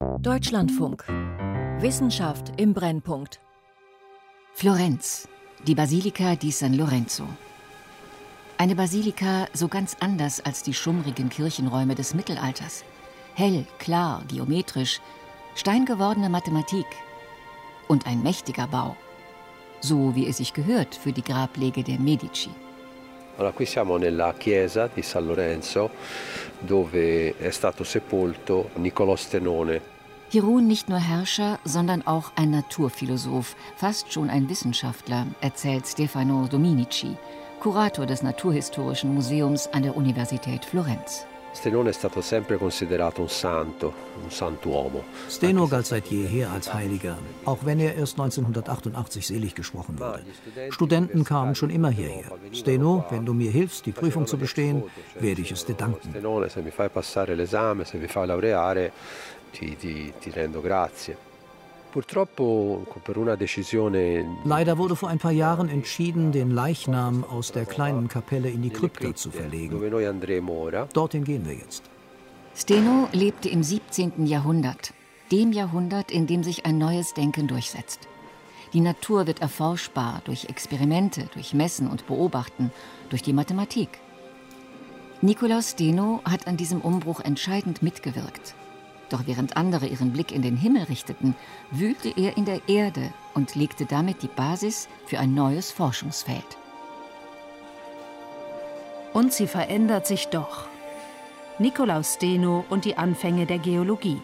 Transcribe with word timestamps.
Deutschlandfunk. 0.00 1.04
Wissenschaft 1.80 2.52
im 2.60 2.74
Brennpunkt. 2.74 3.40
Florenz, 4.52 5.26
die 5.66 5.74
Basilika 5.74 6.36
di 6.36 6.50
San 6.50 6.74
Lorenzo. 6.74 7.24
Eine 8.58 8.74
Basilika 8.74 9.46
so 9.54 9.68
ganz 9.68 9.96
anders 10.00 10.44
als 10.44 10.62
die 10.62 10.74
schummrigen 10.74 11.30
Kirchenräume 11.30 11.94
des 11.94 12.12
Mittelalters. 12.12 12.84
Hell, 13.34 13.64
klar, 13.78 14.22
geometrisch, 14.28 15.00
steingewordene 15.54 16.28
Mathematik 16.28 16.86
und 17.88 18.06
ein 18.06 18.22
mächtiger 18.22 18.66
Bau. 18.66 18.96
So 19.80 20.14
wie 20.14 20.26
es 20.26 20.36
sich 20.36 20.52
gehört 20.52 20.94
für 20.94 21.12
die 21.12 21.24
Grablege 21.24 21.82
der 21.82 21.98
Medici. 21.98 22.50
Allora, 23.36 23.52
qui 23.52 23.66
siamo 23.66 23.98
nella 23.98 24.32
chiesa 24.36 24.88
di 24.92 25.02
San 25.02 25.26
Lorenzo, 25.26 25.90
dove 26.58 27.36
è 27.36 27.50
stato 27.50 27.84
sepolto 27.84 28.70
Niccolò 28.76 29.14
Stenone. 29.14 29.94
Hier 30.28 30.42
ruhen 30.42 30.66
nicht 30.66 30.88
nur 30.88 30.98
Herrscher, 30.98 31.58
sondern 31.62 32.02
auch 32.06 32.32
ein 32.34 32.50
Naturphilosoph, 32.50 33.54
fast 33.76 34.10
schon 34.10 34.28
ein 34.28 34.48
Wissenschaftler, 34.48 35.26
erzählt 35.40 35.86
Stefano 35.86 36.46
Dominici, 36.48 37.16
Kurator 37.60 38.06
des 38.06 38.22
Naturhistorischen 38.22 39.14
Museums 39.14 39.68
an 39.72 39.82
der 39.82 39.96
Universität 39.96 40.64
Florenz. 40.64 41.26
Stenone 41.56 41.88
è 41.88 41.92
stato 41.92 42.20
sempre 42.20 42.58
considerato 42.58 43.22
un 43.22 43.30
santo, 43.30 43.94
un 44.22 44.30
santuomo. 44.30 45.04
Steno 45.26 45.66
galt 45.66 45.86
seit 45.86 46.06
jeher 46.10 46.50
als 46.50 46.70
Heiliger, 46.74 47.16
auch 47.44 47.64
wenn 47.64 47.80
er 47.80 47.96
erst 47.96 48.18
1988 48.18 49.26
selig 49.26 49.54
gesprochen 49.54 49.98
wurde. 49.98 50.22
Studenten 50.68 51.24
kamen 51.24 51.54
schon 51.54 51.70
immer 51.70 51.88
hierher. 51.88 52.30
Steno, 52.52 53.06
wenn 53.08 53.24
du 53.24 53.32
mir 53.32 53.50
hilfst, 53.50 53.86
die 53.86 53.92
Prüfung 53.92 54.26
zu 54.26 54.36
bestehen, 54.36 54.82
werde 55.18 55.40
ich 55.40 55.50
es 55.50 55.64
dir 55.64 55.76
danken. 55.76 56.10
Stenone, 56.10 56.50
se 56.50 56.60
mi 56.60 56.70
fai 56.70 56.90
passare 56.90 57.34
l'esame, 57.34 57.86
se 57.86 57.96
mi 57.96 58.06
fai 58.06 58.26
laureare, 58.26 58.92
ti, 59.50 59.76
ti, 59.76 60.12
ti 60.20 60.30
rendo 60.30 60.60
grazie. 60.60 61.16
Leider 64.44 64.78
wurde 64.78 64.96
vor 64.96 65.08
ein 65.08 65.18
paar 65.18 65.32
Jahren 65.32 65.68
entschieden, 65.68 66.32
den 66.32 66.50
Leichnam 66.50 67.24
aus 67.24 67.52
der 67.52 67.64
kleinen 67.64 68.08
Kapelle 68.08 68.50
in 68.50 68.60
die 68.62 68.70
Krypta 68.70 69.14
zu 69.14 69.30
verlegen. 69.30 69.80
Dorthin 70.92 71.24
gehen 71.24 71.46
wir 71.46 71.54
jetzt. 71.54 71.84
Steno 72.54 73.08
lebte 73.12 73.48
im 73.48 73.62
17. 73.62 74.26
Jahrhundert, 74.26 74.92
dem 75.30 75.52
Jahrhundert, 75.52 76.10
in 76.10 76.26
dem 76.26 76.42
sich 76.42 76.66
ein 76.66 76.78
neues 76.78 77.14
Denken 77.14 77.48
durchsetzt. 77.48 78.08
Die 78.72 78.80
Natur 78.80 79.26
wird 79.26 79.40
erforschbar 79.40 80.20
durch 80.24 80.46
Experimente, 80.46 81.28
durch 81.34 81.54
Messen 81.54 81.88
und 81.88 82.06
Beobachten, 82.06 82.72
durch 83.08 83.22
die 83.22 83.32
Mathematik. 83.32 83.88
Nikolaus 85.22 85.70
Steno 85.70 86.20
hat 86.24 86.46
an 86.46 86.58
diesem 86.58 86.82
Umbruch 86.82 87.20
entscheidend 87.20 87.82
mitgewirkt. 87.82 88.54
Doch 89.08 89.26
während 89.26 89.56
andere 89.56 89.86
ihren 89.86 90.12
Blick 90.12 90.32
in 90.32 90.42
den 90.42 90.56
Himmel 90.56 90.84
richteten, 90.84 91.34
wühlte 91.70 92.12
er 92.16 92.36
in 92.36 92.44
der 92.44 92.68
Erde 92.68 93.12
und 93.34 93.54
legte 93.54 93.86
damit 93.86 94.22
die 94.22 94.28
Basis 94.28 94.88
für 95.06 95.18
ein 95.18 95.34
neues 95.34 95.70
Forschungsfeld. 95.70 96.56
Und 99.12 99.32
sie 99.32 99.46
verändert 99.46 100.06
sich 100.06 100.26
doch. 100.28 100.66
Nikolaus 101.58 102.14
Steno 102.14 102.64
und 102.68 102.84
die 102.84 102.98
Anfänge 102.98 103.46
der 103.46 103.58
Geologie 103.58 104.20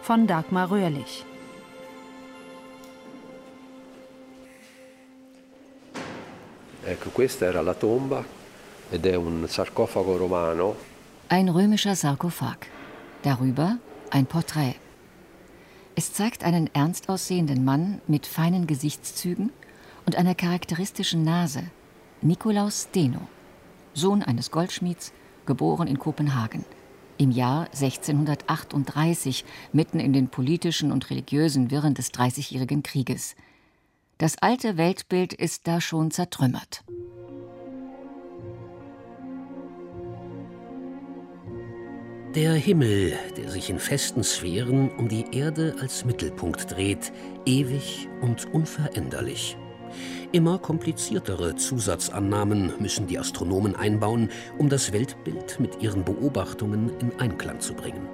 von 0.00 0.26
Dagmar 0.26 0.70
Röhrlich. 0.70 1.24
Ecco, 6.84 7.10
questa 7.10 7.46
era 7.46 7.60
la 7.60 7.74
tomba 7.74 8.24
ed 8.90 9.06
è 9.06 9.14
un 9.14 9.46
sarcofago 9.48 10.16
romano. 10.16 10.74
Ein 11.28 11.48
römischer 11.48 11.94
Sarkophag. 11.94 12.66
Darüber 13.22 13.78
ein 14.10 14.26
Porträt. 14.26 14.74
Es 15.94 16.12
zeigt 16.12 16.42
einen 16.42 16.68
ernst 16.74 17.08
aussehenden 17.08 17.64
Mann 17.64 18.00
mit 18.08 18.26
feinen 18.26 18.66
Gesichtszügen 18.66 19.52
und 20.06 20.16
einer 20.16 20.34
charakteristischen 20.34 21.22
Nase, 21.22 21.62
Nikolaus 22.20 22.88
Steno, 22.88 23.20
Sohn 23.94 24.22
eines 24.22 24.50
Goldschmieds, 24.50 25.12
geboren 25.46 25.86
in 25.86 26.00
Kopenhagen, 26.00 26.64
im 27.16 27.30
Jahr 27.30 27.66
1638, 27.66 29.44
mitten 29.72 30.00
in 30.00 30.12
den 30.12 30.28
politischen 30.28 30.90
und 30.90 31.08
religiösen 31.10 31.70
Wirren 31.70 31.94
des 31.94 32.10
Dreißigjährigen 32.10 32.82
Krieges. 32.82 33.36
Das 34.18 34.36
alte 34.38 34.76
Weltbild 34.76 35.32
ist 35.32 35.68
da 35.68 35.80
schon 35.80 36.10
zertrümmert. 36.10 36.82
Der 42.34 42.54
Himmel, 42.54 43.12
der 43.36 43.50
sich 43.50 43.68
in 43.68 43.78
festen 43.78 44.24
Sphären 44.24 44.90
um 44.96 45.06
die 45.06 45.26
Erde 45.32 45.74
als 45.82 46.06
Mittelpunkt 46.06 46.70
dreht, 46.70 47.12
ewig 47.44 48.08
und 48.22 48.46
unveränderlich. 48.54 49.58
Immer 50.32 50.58
kompliziertere 50.58 51.56
Zusatzannahmen 51.56 52.72
müssen 52.78 53.06
die 53.06 53.18
Astronomen 53.18 53.76
einbauen, 53.76 54.30
um 54.56 54.70
das 54.70 54.94
Weltbild 54.94 55.60
mit 55.60 55.82
ihren 55.82 56.06
Beobachtungen 56.06 56.90
in 57.00 57.12
Einklang 57.20 57.60
zu 57.60 57.74
bringen. 57.74 58.08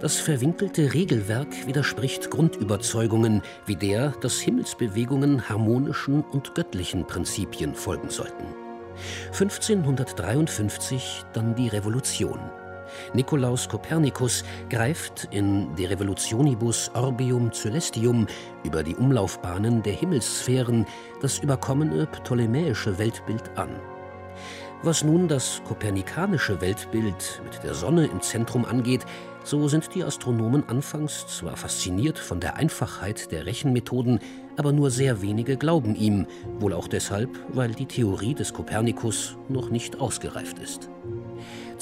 Das 0.00 0.18
verwinkelte 0.18 0.94
Regelwerk 0.94 1.66
widerspricht 1.66 2.30
Grundüberzeugungen 2.30 3.42
wie 3.66 3.76
der, 3.76 4.10
dass 4.20 4.38
Himmelsbewegungen 4.38 5.48
harmonischen 5.48 6.22
und 6.22 6.54
göttlichen 6.54 7.08
Prinzipien 7.08 7.74
folgen 7.74 8.08
sollten. 8.08 8.46
1553 9.32 11.24
dann 11.32 11.56
die 11.56 11.66
Revolution. 11.66 12.38
Nikolaus 13.14 13.68
Kopernikus 13.68 14.44
greift 14.70 15.28
in 15.30 15.74
De 15.76 15.86
Revolutionibus 15.86 16.90
Orbium 16.94 17.52
Celestium 17.52 18.26
über 18.64 18.82
die 18.82 18.96
Umlaufbahnen 18.96 19.82
der 19.82 19.94
Himmelssphären 19.94 20.86
das 21.20 21.38
überkommene 21.38 22.06
ptolemäische 22.06 22.98
Weltbild 22.98 23.56
an. 23.56 23.70
Was 24.84 25.04
nun 25.04 25.28
das 25.28 25.62
kopernikanische 25.64 26.60
Weltbild 26.60 27.40
mit 27.44 27.62
der 27.62 27.72
Sonne 27.72 28.06
im 28.06 28.20
Zentrum 28.20 28.64
angeht, 28.64 29.06
so 29.44 29.68
sind 29.68 29.94
die 29.94 30.02
Astronomen 30.02 30.68
anfangs 30.68 31.26
zwar 31.28 31.56
fasziniert 31.56 32.18
von 32.18 32.40
der 32.40 32.56
Einfachheit 32.56 33.30
der 33.30 33.46
Rechenmethoden, 33.46 34.18
aber 34.56 34.72
nur 34.72 34.90
sehr 34.90 35.22
wenige 35.22 35.56
glauben 35.56 35.94
ihm, 35.94 36.26
wohl 36.58 36.72
auch 36.72 36.88
deshalb, 36.88 37.30
weil 37.52 37.72
die 37.72 37.86
Theorie 37.86 38.34
des 38.34 38.52
Kopernikus 38.52 39.36
noch 39.48 39.70
nicht 39.70 40.00
ausgereift 40.00 40.58
ist. 40.58 40.90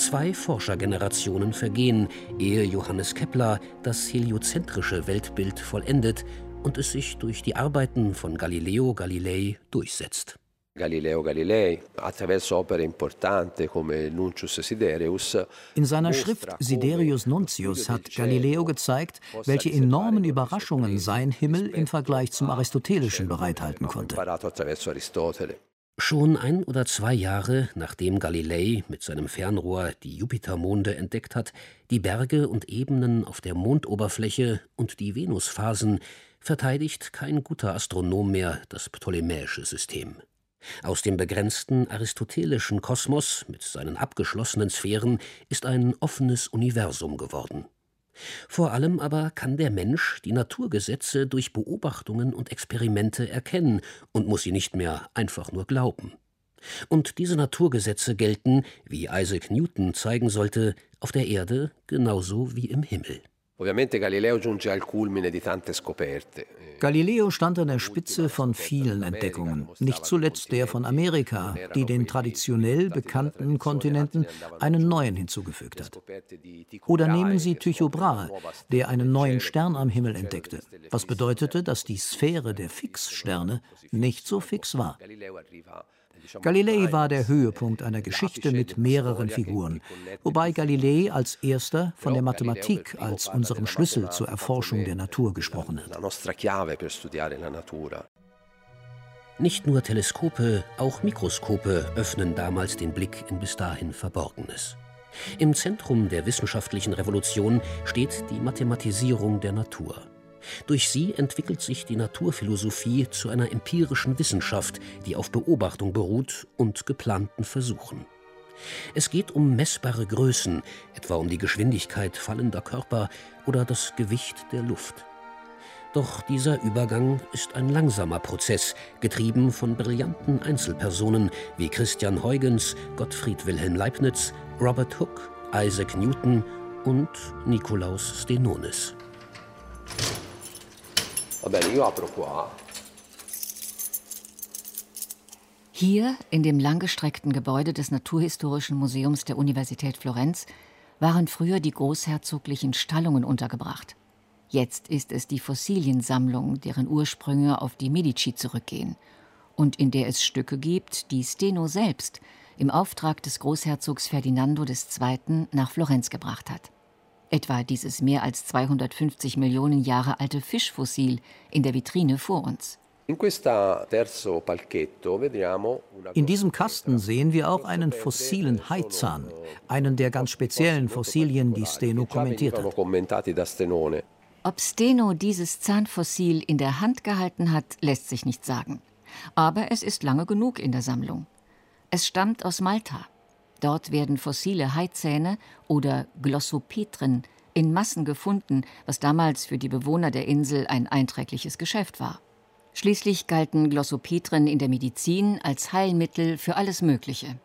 Zwei 0.01 0.33
Forschergenerationen 0.33 1.53
vergehen, 1.53 2.09
ehe 2.39 2.65
Johannes 2.65 3.15
Kepler 3.15 3.61
das 3.83 4.11
heliozentrische 4.11 5.07
Weltbild 5.07 5.61
vollendet 5.61 6.25
und 6.63 6.79
es 6.79 6.93
sich 6.93 7.19
durch 7.19 7.43
die 7.43 7.55
Arbeiten 7.55 8.15
von 8.15 8.39
Galileo 8.39 8.95
Galilei 8.95 9.59
durchsetzt. 9.71 10.37
Galileo 10.75 11.23
Galilei, 11.23 11.83
attraverso 11.99 12.57
opere 12.57 12.83
importanti 12.83 13.67
come 13.67 14.11
Nuncius 14.11 14.55
Sidereus. 14.55 15.37
In 15.75 15.85
seiner 15.85 16.15
Schrift 16.15 16.49
Siderius 16.61 17.27
Nuntius 17.27 17.91
hat 17.91 18.15
Galileo 18.15 18.65
gezeigt, 18.65 19.21
welche 19.45 19.71
enormen 19.71 20.25
Überraschungen 20.25 20.99
sein 20.99 21.31
Himmel 21.31 21.67
im 21.67 21.87
Vergleich 21.87 22.33
zum 22.33 22.49
aristotelischen 22.49 23.29
bereithalten 23.29 23.87
konnte. 23.87 24.17
Schon 26.01 26.39
ein 26.39 26.65
oder 26.65 26.87
zwei 26.87 27.13
Jahre 27.13 27.69
nachdem 27.75 28.21
Galilei 28.21 28.83
mit 28.89 29.03
seinem 29.03 29.29
Fernrohr 29.29 29.93
die 30.03 30.17
Jupitermonde 30.17 30.97
entdeckt 30.97 31.37
hat, 31.37 31.53
die 31.91 32.01
Berge 32.01 32.49
und 32.49 32.71
Ebenen 32.71 33.25
auf 33.25 33.43
der 33.43 33.55
Mondoberfläche 33.55 34.61
und 34.77 34.99
die 34.99 35.15
Venusphasen, 35.15 36.01
verteidigt 36.41 37.13
kein 37.13 37.45
guter 37.45 37.75
Astronom 37.75 38.31
mehr 38.31 38.63
das 38.71 38.89
ptolemäische 38.89 39.67
System. 39.67 40.17
Aus 40.83 41.03
dem 41.03 41.19
begrenzten 41.19 41.87
aristotelischen 41.89 42.81
Kosmos 42.81 43.45
mit 43.49 43.63
seinen 43.63 43.99
abgeschlossenen 43.99 44.71
Sphären 44.71 45.19
ist 45.51 45.67
ein 45.67 45.95
offenes 46.01 46.49
Universum 46.49 47.19
geworden. 47.19 47.67
Vor 48.49 48.73
allem 48.73 49.01
aber 49.01 49.31
kann 49.31 49.57
der 49.57 49.71
Mensch 49.71 50.21
die 50.25 50.33
Naturgesetze 50.33 51.27
durch 51.27 51.53
Beobachtungen 51.53 52.35
und 52.35 52.53
Experimente 52.53 53.29
erkennen 53.29 53.81
und 54.13 54.27
muss 54.27 54.43
sie 54.43 54.53
nicht 54.53 54.77
mehr 54.77 55.09
einfach 55.15 55.53
nur 55.53 55.67
glauben. 55.67 56.13
Und 56.89 57.19
diese 57.19 57.37
Naturgesetze 57.37 58.17
gelten, 58.17 58.65
wie 58.85 59.09
Isaac 59.11 59.51
Newton 59.51 59.95
zeigen 59.95 60.29
sollte, 60.29 60.75
auf 61.01 61.13
der 61.13 61.27
Erde 61.27 61.73
genauso 61.87 62.55
wie 62.55 62.67
im 62.67 62.83
Himmel. 62.83 63.23
Galileo 66.81 67.31
stand 67.31 67.59
an 67.59 67.69
der 67.69 67.79
Spitze 67.79 68.31
von 68.31 68.55
vielen 68.55 69.03
Entdeckungen, 69.03 69.69
nicht 69.81 70.07
zuletzt 70.07 70.51
der 70.51 70.67
von 70.67 70.87
Amerika, 70.87 71.55
die 71.75 71.85
den 71.85 72.07
traditionell 72.07 72.89
bekannten 72.89 73.59
Kontinenten 73.59 74.27
einen 74.61 74.89
neuen 74.89 75.15
hinzugefügt 75.15 75.83
hat. 75.83 76.01
Oder 76.87 77.09
nehmen 77.09 77.39
Sie 77.39 77.57
Tycho 77.57 77.91
Brahe, 77.91 78.31
der 78.73 78.89
einen 78.89 79.13
neuen 79.13 79.41
Stern 79.41 79.77
am 79.77 79.91
Himmel 79.91 80.17
entdeckte, 80.17 80.61
was 80.91 81.05
bedeutete, 81.05 81.63
dass 81.63 81.85
die 81.85 81.99
Sphäre 81.99 82.55
der 82.55 82.71
Fixsterne 82.71 83.61
nicht 83.91 84.27
so 84.27 84.41
fix 84.41 84.79
war. 84.79 84.99
Galilei 86.43 86.93
war 86.93 87.09
der 87.09 87.29
Höhepunkt 87.29 87.83
einer 87.83 88.03
Geschichte 88.03 88.53
mit 88.53 88.79
mehreren 88.79 89.29
Figuren, 89.29 89.81
wobei 90.23 90.53
Galilei 90.53 91.13
als 91.13 91.37
erster 91.37 91.93
von 91.97 92.15
der 92.15 92.23
Mathematik 92.23 92.97
als 93.01 93.29
unserem 93.29 93.67
Schlüssel 93.67 94.11
zur 94.11 94.29
Erforschung 94.29 94.85
der 94.85 94.95
Natur 94.95 95.35
gesprochen 95.35 95.81
hat. 95.81 95.97
Nicht 99.39 99.67
nur 99.67 99.83
Teleskope, 99.83 100.65
auch 100.77 101.03
Mikroskope 101.03 101.91
öffnen 101.97 102.35
damals 102.35 102.77
den 102.77 102.93
Blick 102.93 103.25
in 103.31 103.39
bis 103.39 103.57
dahin 103.57 103.95
Verborgenes. 103.95 104.77
Im 105.39 105.55
Zentrum 105.55 106.09
der 106.09 106.27
wissenschaftlichen 106.27 106.93
Revolution 106.93 107.61
steht 107.85 108.25
die 108.31 108.39
Mathematisierung 108.39 109.41
der 109.41 109.53
Natur. 109.53 110.10
Durch 110.67 110.89
sie 110.89 111.15
entwickelt 111.15 111.61
sich 111.61 111.85
die 111.85 111.97
Naturphilosophie 111.97 113.09
zu 113.11 113.29
einer 113.29 113.53
empirischen 113.53 114.19
Wissenschaft, 114.19 114.81
die 115.07 115.17
auf 115.17 115.31
Beobachtung 115.31 115.93
beruht 115.93 116.47
und 116.57 116.87
geplanten 116.87 117.45
Versuchen. 117.45 118.07
Es 118.95 119.11
geht 119.11 119.31
um 119.31 119.57
messbare 119.57 120.07
Größen, 120.07 120.63
etwa 120.95 121.15
um 121.15 121.29
die 121.29 121.39
Geschwindigkeit 121.39 122.17
fallender 122.17 122.61
Körper 122.61 123.09
oder 123.47 123.65
das 123.65 123.95
Gewicht 123.97 124.37
der 124.53 124.63
Luft. 124.63 125.05
Doch 125.93 126.23
dieser 126.23 126.63
Übergang 126.63 127.21
ist 127.33 127.57
ein 127.57 127.69
langsamer 127.69 128.21
Prozess, 128.21 128.77
getrieben 129.01 129.51
von 129.51 129.77
brillanten 129.77 130.41
Einzelpersonen 130.41 131.31
wie 131.57 131.69
Christian 131.69 132.23
Huygens, 132.23 132.77
Gottfried 132.97 133.45
Wilhelm 133.45 133.75
Leibniz, 133.75 134.33
Robert 134.61 135.01
Hooke, 135.01 135.23
Isaac 135.53 135.97
Newton 135.97 136.45
und 136.85 137.09
Nikolaus 137.45 138.23
Stenonis. 138.23 138.95
Hier, 145.73 146.17
in 146.31 146.43
dem 146.43 146.59
langgestreckten 146.59 147.33
Gebäude 147.33 147.73
des 147.73 147.91
Naturhistorischen 147.91 148.77
Museums 148.77 149.25
der 149.25 149.39
Universität 149.39 149.97
Florenz, 149.97 150.47
waren 150.99 151.27
früher 151.27 151.61
die 151.61 151.71
großherzoglichen 151.71 152.75
Stallungen 152.75 153.25
untergebracht. 153.25 153.97
Jetzt 154.51 154.89
ist 154.89 155.13
es 155.13 155.27
die 155.27 155.39
Fossiliensammlung, 155.39 156.61
deren 156.61 156.89
Ursprünge 156.89 157.63
auf 157.63 157.77
die 157.77 157.89
Medici 157.89 158.35
zurückgehen 158.35 158.97
und 159.57 159.77
in 159.77 159.91
der 159.91 160.09
es 160.09 160.23
Stücke 160.23 160.59
gibt, 160.59 161.11
die 161.11 161.25
Steno 161.25 161.67
selbst 161.67 162.21
im 162.59 162.71
Auftrag 162.71 163.23
des 163.23 163.39
Großherzogs 163.39 164.09
Ferdinando 164.09 164.65
II. 164.65 165.47
nach 165.53 165.71
Florenz 165.71 166.11
gebracht 166.11 166.51
hat. 166.51 166.71
Etwa 167.31 167.63
dieses 167.63 168.03
mehr 168.03 168.25
als 168.25 168.45
250 168.47 169.37
Millionen 169.37 169.83
Jahre 169.83 170.19
alte 170.19 170.41
Fischfossil 170.41 171.21
in 171.53 171.63
der 171.63 171.75
Vitrine 171.75 172.19
vor 172.19 172.43
uns. 172.45 172.81
In 173.07 173.17
diesem 176.27 176.53
Kasten 176.53 176.99
sehen 176.99 177.33
wir 177.33 177.51
auch 177.51 177.65
einen 177.65 177.93
fossilen 177.93 178.69
Haizahn, 178.69 179.29
einen 179.69 179.97
der 179.97 180.11
ganz 180.11 180.31
speziellen 180.31 180.89
Fossilien, 180.89 181.55
die 181.55 181.67
Steno 181.67 182.07
kommentiert 182.07 182.59
hat. 182.59 182.65
Ob 184.43 184.59
Steno 184.61 185.13
dieses 185.13 185.61
Zahnfossil 185.61 186.43
in 186.47 186.59
der 186.59 186.81
Hand 186.81 187.05
gehalten 187.05 187.53
hat, 187.53 187.77
lässt 187.81 188.09
sich 188.09 188.27
nicht 188.27 188.45
sagen. 188.45 188.83
Aber 189.35 189.71
es 189.71 189.83
ist 189.83 190.03
lange 190.03 190.27
genug 190.27 190.59
in 190.59 190.73
der 190.73 190.83
Sammlung. 190.83 191.27
Es 191.91 192.07
stammt 192.07 192.45
aus 192.45 192.61
Malta. 192.61 193.07
Dort 193.61 193.93
werden 193.93 194.17
fossile 194.17 194.75
Haizähne 194.75 195.39
oder 195.69 196.07
Glossopetren 196.21 197.23
in 197.55 197.73
Massen 197.73 198.05
gefunden, 198.05 198.63
was 198.87 199.01
damals 199.01 199.45
für 199.45 199.59
die 199.59 199.69
Bewohner 199.69 200.11
der 200.11 200.27
Insel 200.27 200.67
ein 200.67 200.87
einträgliches 200.87 201.59
Geschäft 201.59 202.01
war. 202.01 202.21
Schließlich 202.73 203.27
galten 203.27 203.69
Glossopetren 203.69 204.47
in 204.47 204.59
der 204.59 204.69
Medizin 204.69 205.41
als 205.43 205.73
Heilmittel 205.73 206.39
für 206.39 206.57
alles 206.57 206.83
Mögliche. 206.83 207.37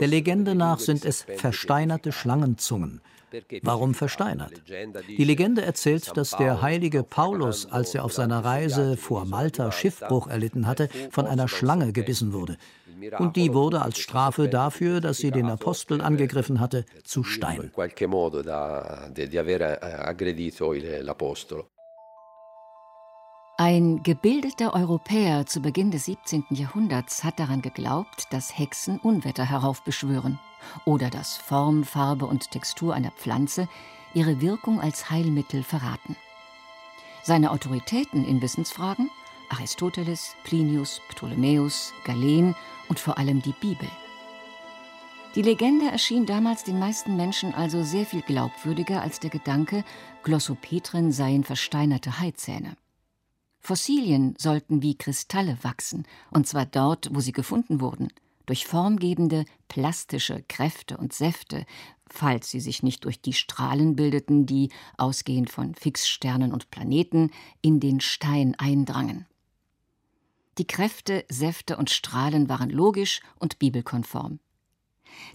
Der 0.00 0.08
Legende 0.08 0.54
nach 0.54 0.78
sind 0.78 1.04
es 1.04 1.26
versteinerte 1.36 2.12
Schlangenzungen. 2.12 3.00
Warum 3.62 3.94
versteinert? 3.94 4.52
Die 5.08 5.24
Legende 5.24 5.62
erzählt, 5.62 6.16
dass 6.16 6.30
der 6.36 6.62
heilige 6.62 7.02
Paulus, 7.02 7.70
als 7.70 7.94
er 7.94 8.04
auf 8.04 8.12
seiner 8.12 8.44
Reise 8.44 8.96
vor 8.96 9.24
Malta 9.24 9.72
Schiffbruch 9.72 10.28
erlitten 10.28 10.66
hatte, 10.66 10.88
von 11.10 11.26
einer 11.26 11.48
Schlange 11.48 11.92
gebissen 11.92 12.32
wurde. 12.32 12.56
Und 13.18 13.36
die 13.36 13.52
wurde 13.52 13.82
als 13.82 13.98
Strafe 13.98 14.48
dafür, 14.48 15.00
dass 15.00 15.18
sie 15.18 15.30
den 15.30 15.46
Apostel 15.46 16.00
angegriffen 16.00 16.60
hatte, 16.60 16.84
zu 17.04 17.24
Stein. 17.24 17.70
Ein 23.58 24.02
gebildeter 24.02 24.74
Europäer 24.74 25.46
zu 25.46 25.60
Beginn 25.60 25.90
des 25.90 26.06
17. 26.06 26.46
Jahrhunderts 26.50 27.22
hat 27.22 27.38
daran 27.38 27.60
geglaubt, 27.60 28.26
dass 28.30 28.56
Hexen 28.58 28.98
Unwetter 28.98 29.44
heraufbeschwören 29.44 30.40
oder 30.84 31.10
dass 31.10 31.36
Form, 31.36 31.84
Farbe 31.84 32.26
und 32.26 32.50
Textur 32.50 32.94
einer 32.94 33.10
Pflanze 33.10 33.68
ihre 34.14 34.40
Wirkung 34.40 34.80
als 34.80 35.10
Heilmittel 35.10 35.62
verraten. 35.62 36.16
Seine 37.22 37.50
Autoritäten 37.50 38.24
in 38.24 38.40
Wissensfragen 38.40 39.10
Aristoteles, 39.52 40.34
Plinius, 40.44 41.02
Ptolemäus, 41.10 41.92
Galen 42.04 42.56
und 42.88 42.98
vor 42.98 43.18
allem 43.18 43.42
die 43.42 43.54
Bibel. 43.60 43.88
Die 45.34 45.42
Legende 45.42 45.90
erschien 45.90 46.26
damals 46.26 46.64
den 46.64 46.78
meisten 46.78 47.16
Menschen 47.16 47.54
also 47.54 47.82
sehr 47.82 48.06
viel 48.06 48.22
glaubwürdiger 48.22 49.02
als 49.02 49.20
der 49.20 49.30
Gedanke, 49.30 49.84
Glossopetren 50.22 51.12
seien 51.12 51.44
versteinerte 51.44 52.18
Haizähne. 52.18 52.76
Fossilien 53.62 54.34
sollten 54.38 54.82
wie 54.82 54.98
Kristalle 54.98 55.56
wachsen, 55.62 56.04
und 56.30 56.48
zwar 56.48 56.66
dort, 56.66 57.14
wo 57.14 57.20
sie 57.20 57.32
gefunden 57.32 57.80
wurden, 57.80 58.08
durch 58.44 58.66
formgebende, 58.66 59.44
plastische 59.68 60.44
Kräfte 60.48 60.96
und 60.96 61.12
Säfte, 61.12 61.64
falls 62.08 62.50
sie 62.50 62.58
sich 62.58 62.82
nicht 62.82 63.04
durch 63.04 63.22
die 63.22 63.32
Strahlen 63.32 63.94
bildeten, 63.94 64.46
die, 64.46 64.70
ausgehend 64.98 65.48
von 65.48 65.76
Fixsternen 65.76 66.52
und 66.52 66.70
Planeten, 66.70 67.30
in 67.62 67.78
den 67.78 68.00
Stein 68.00 68.56
eindrangen. 68.58 69.26
Die 70.58 70.66
Kräfte, 70.66 71.24
Säfte 71.30 71.76
und 71.76 71.88
Strahlen 71.88 72.48
waren 72.48 72.68
logisch 72.68 73.20
und 73.38 73.60
bibelkonform. 73.60 74.40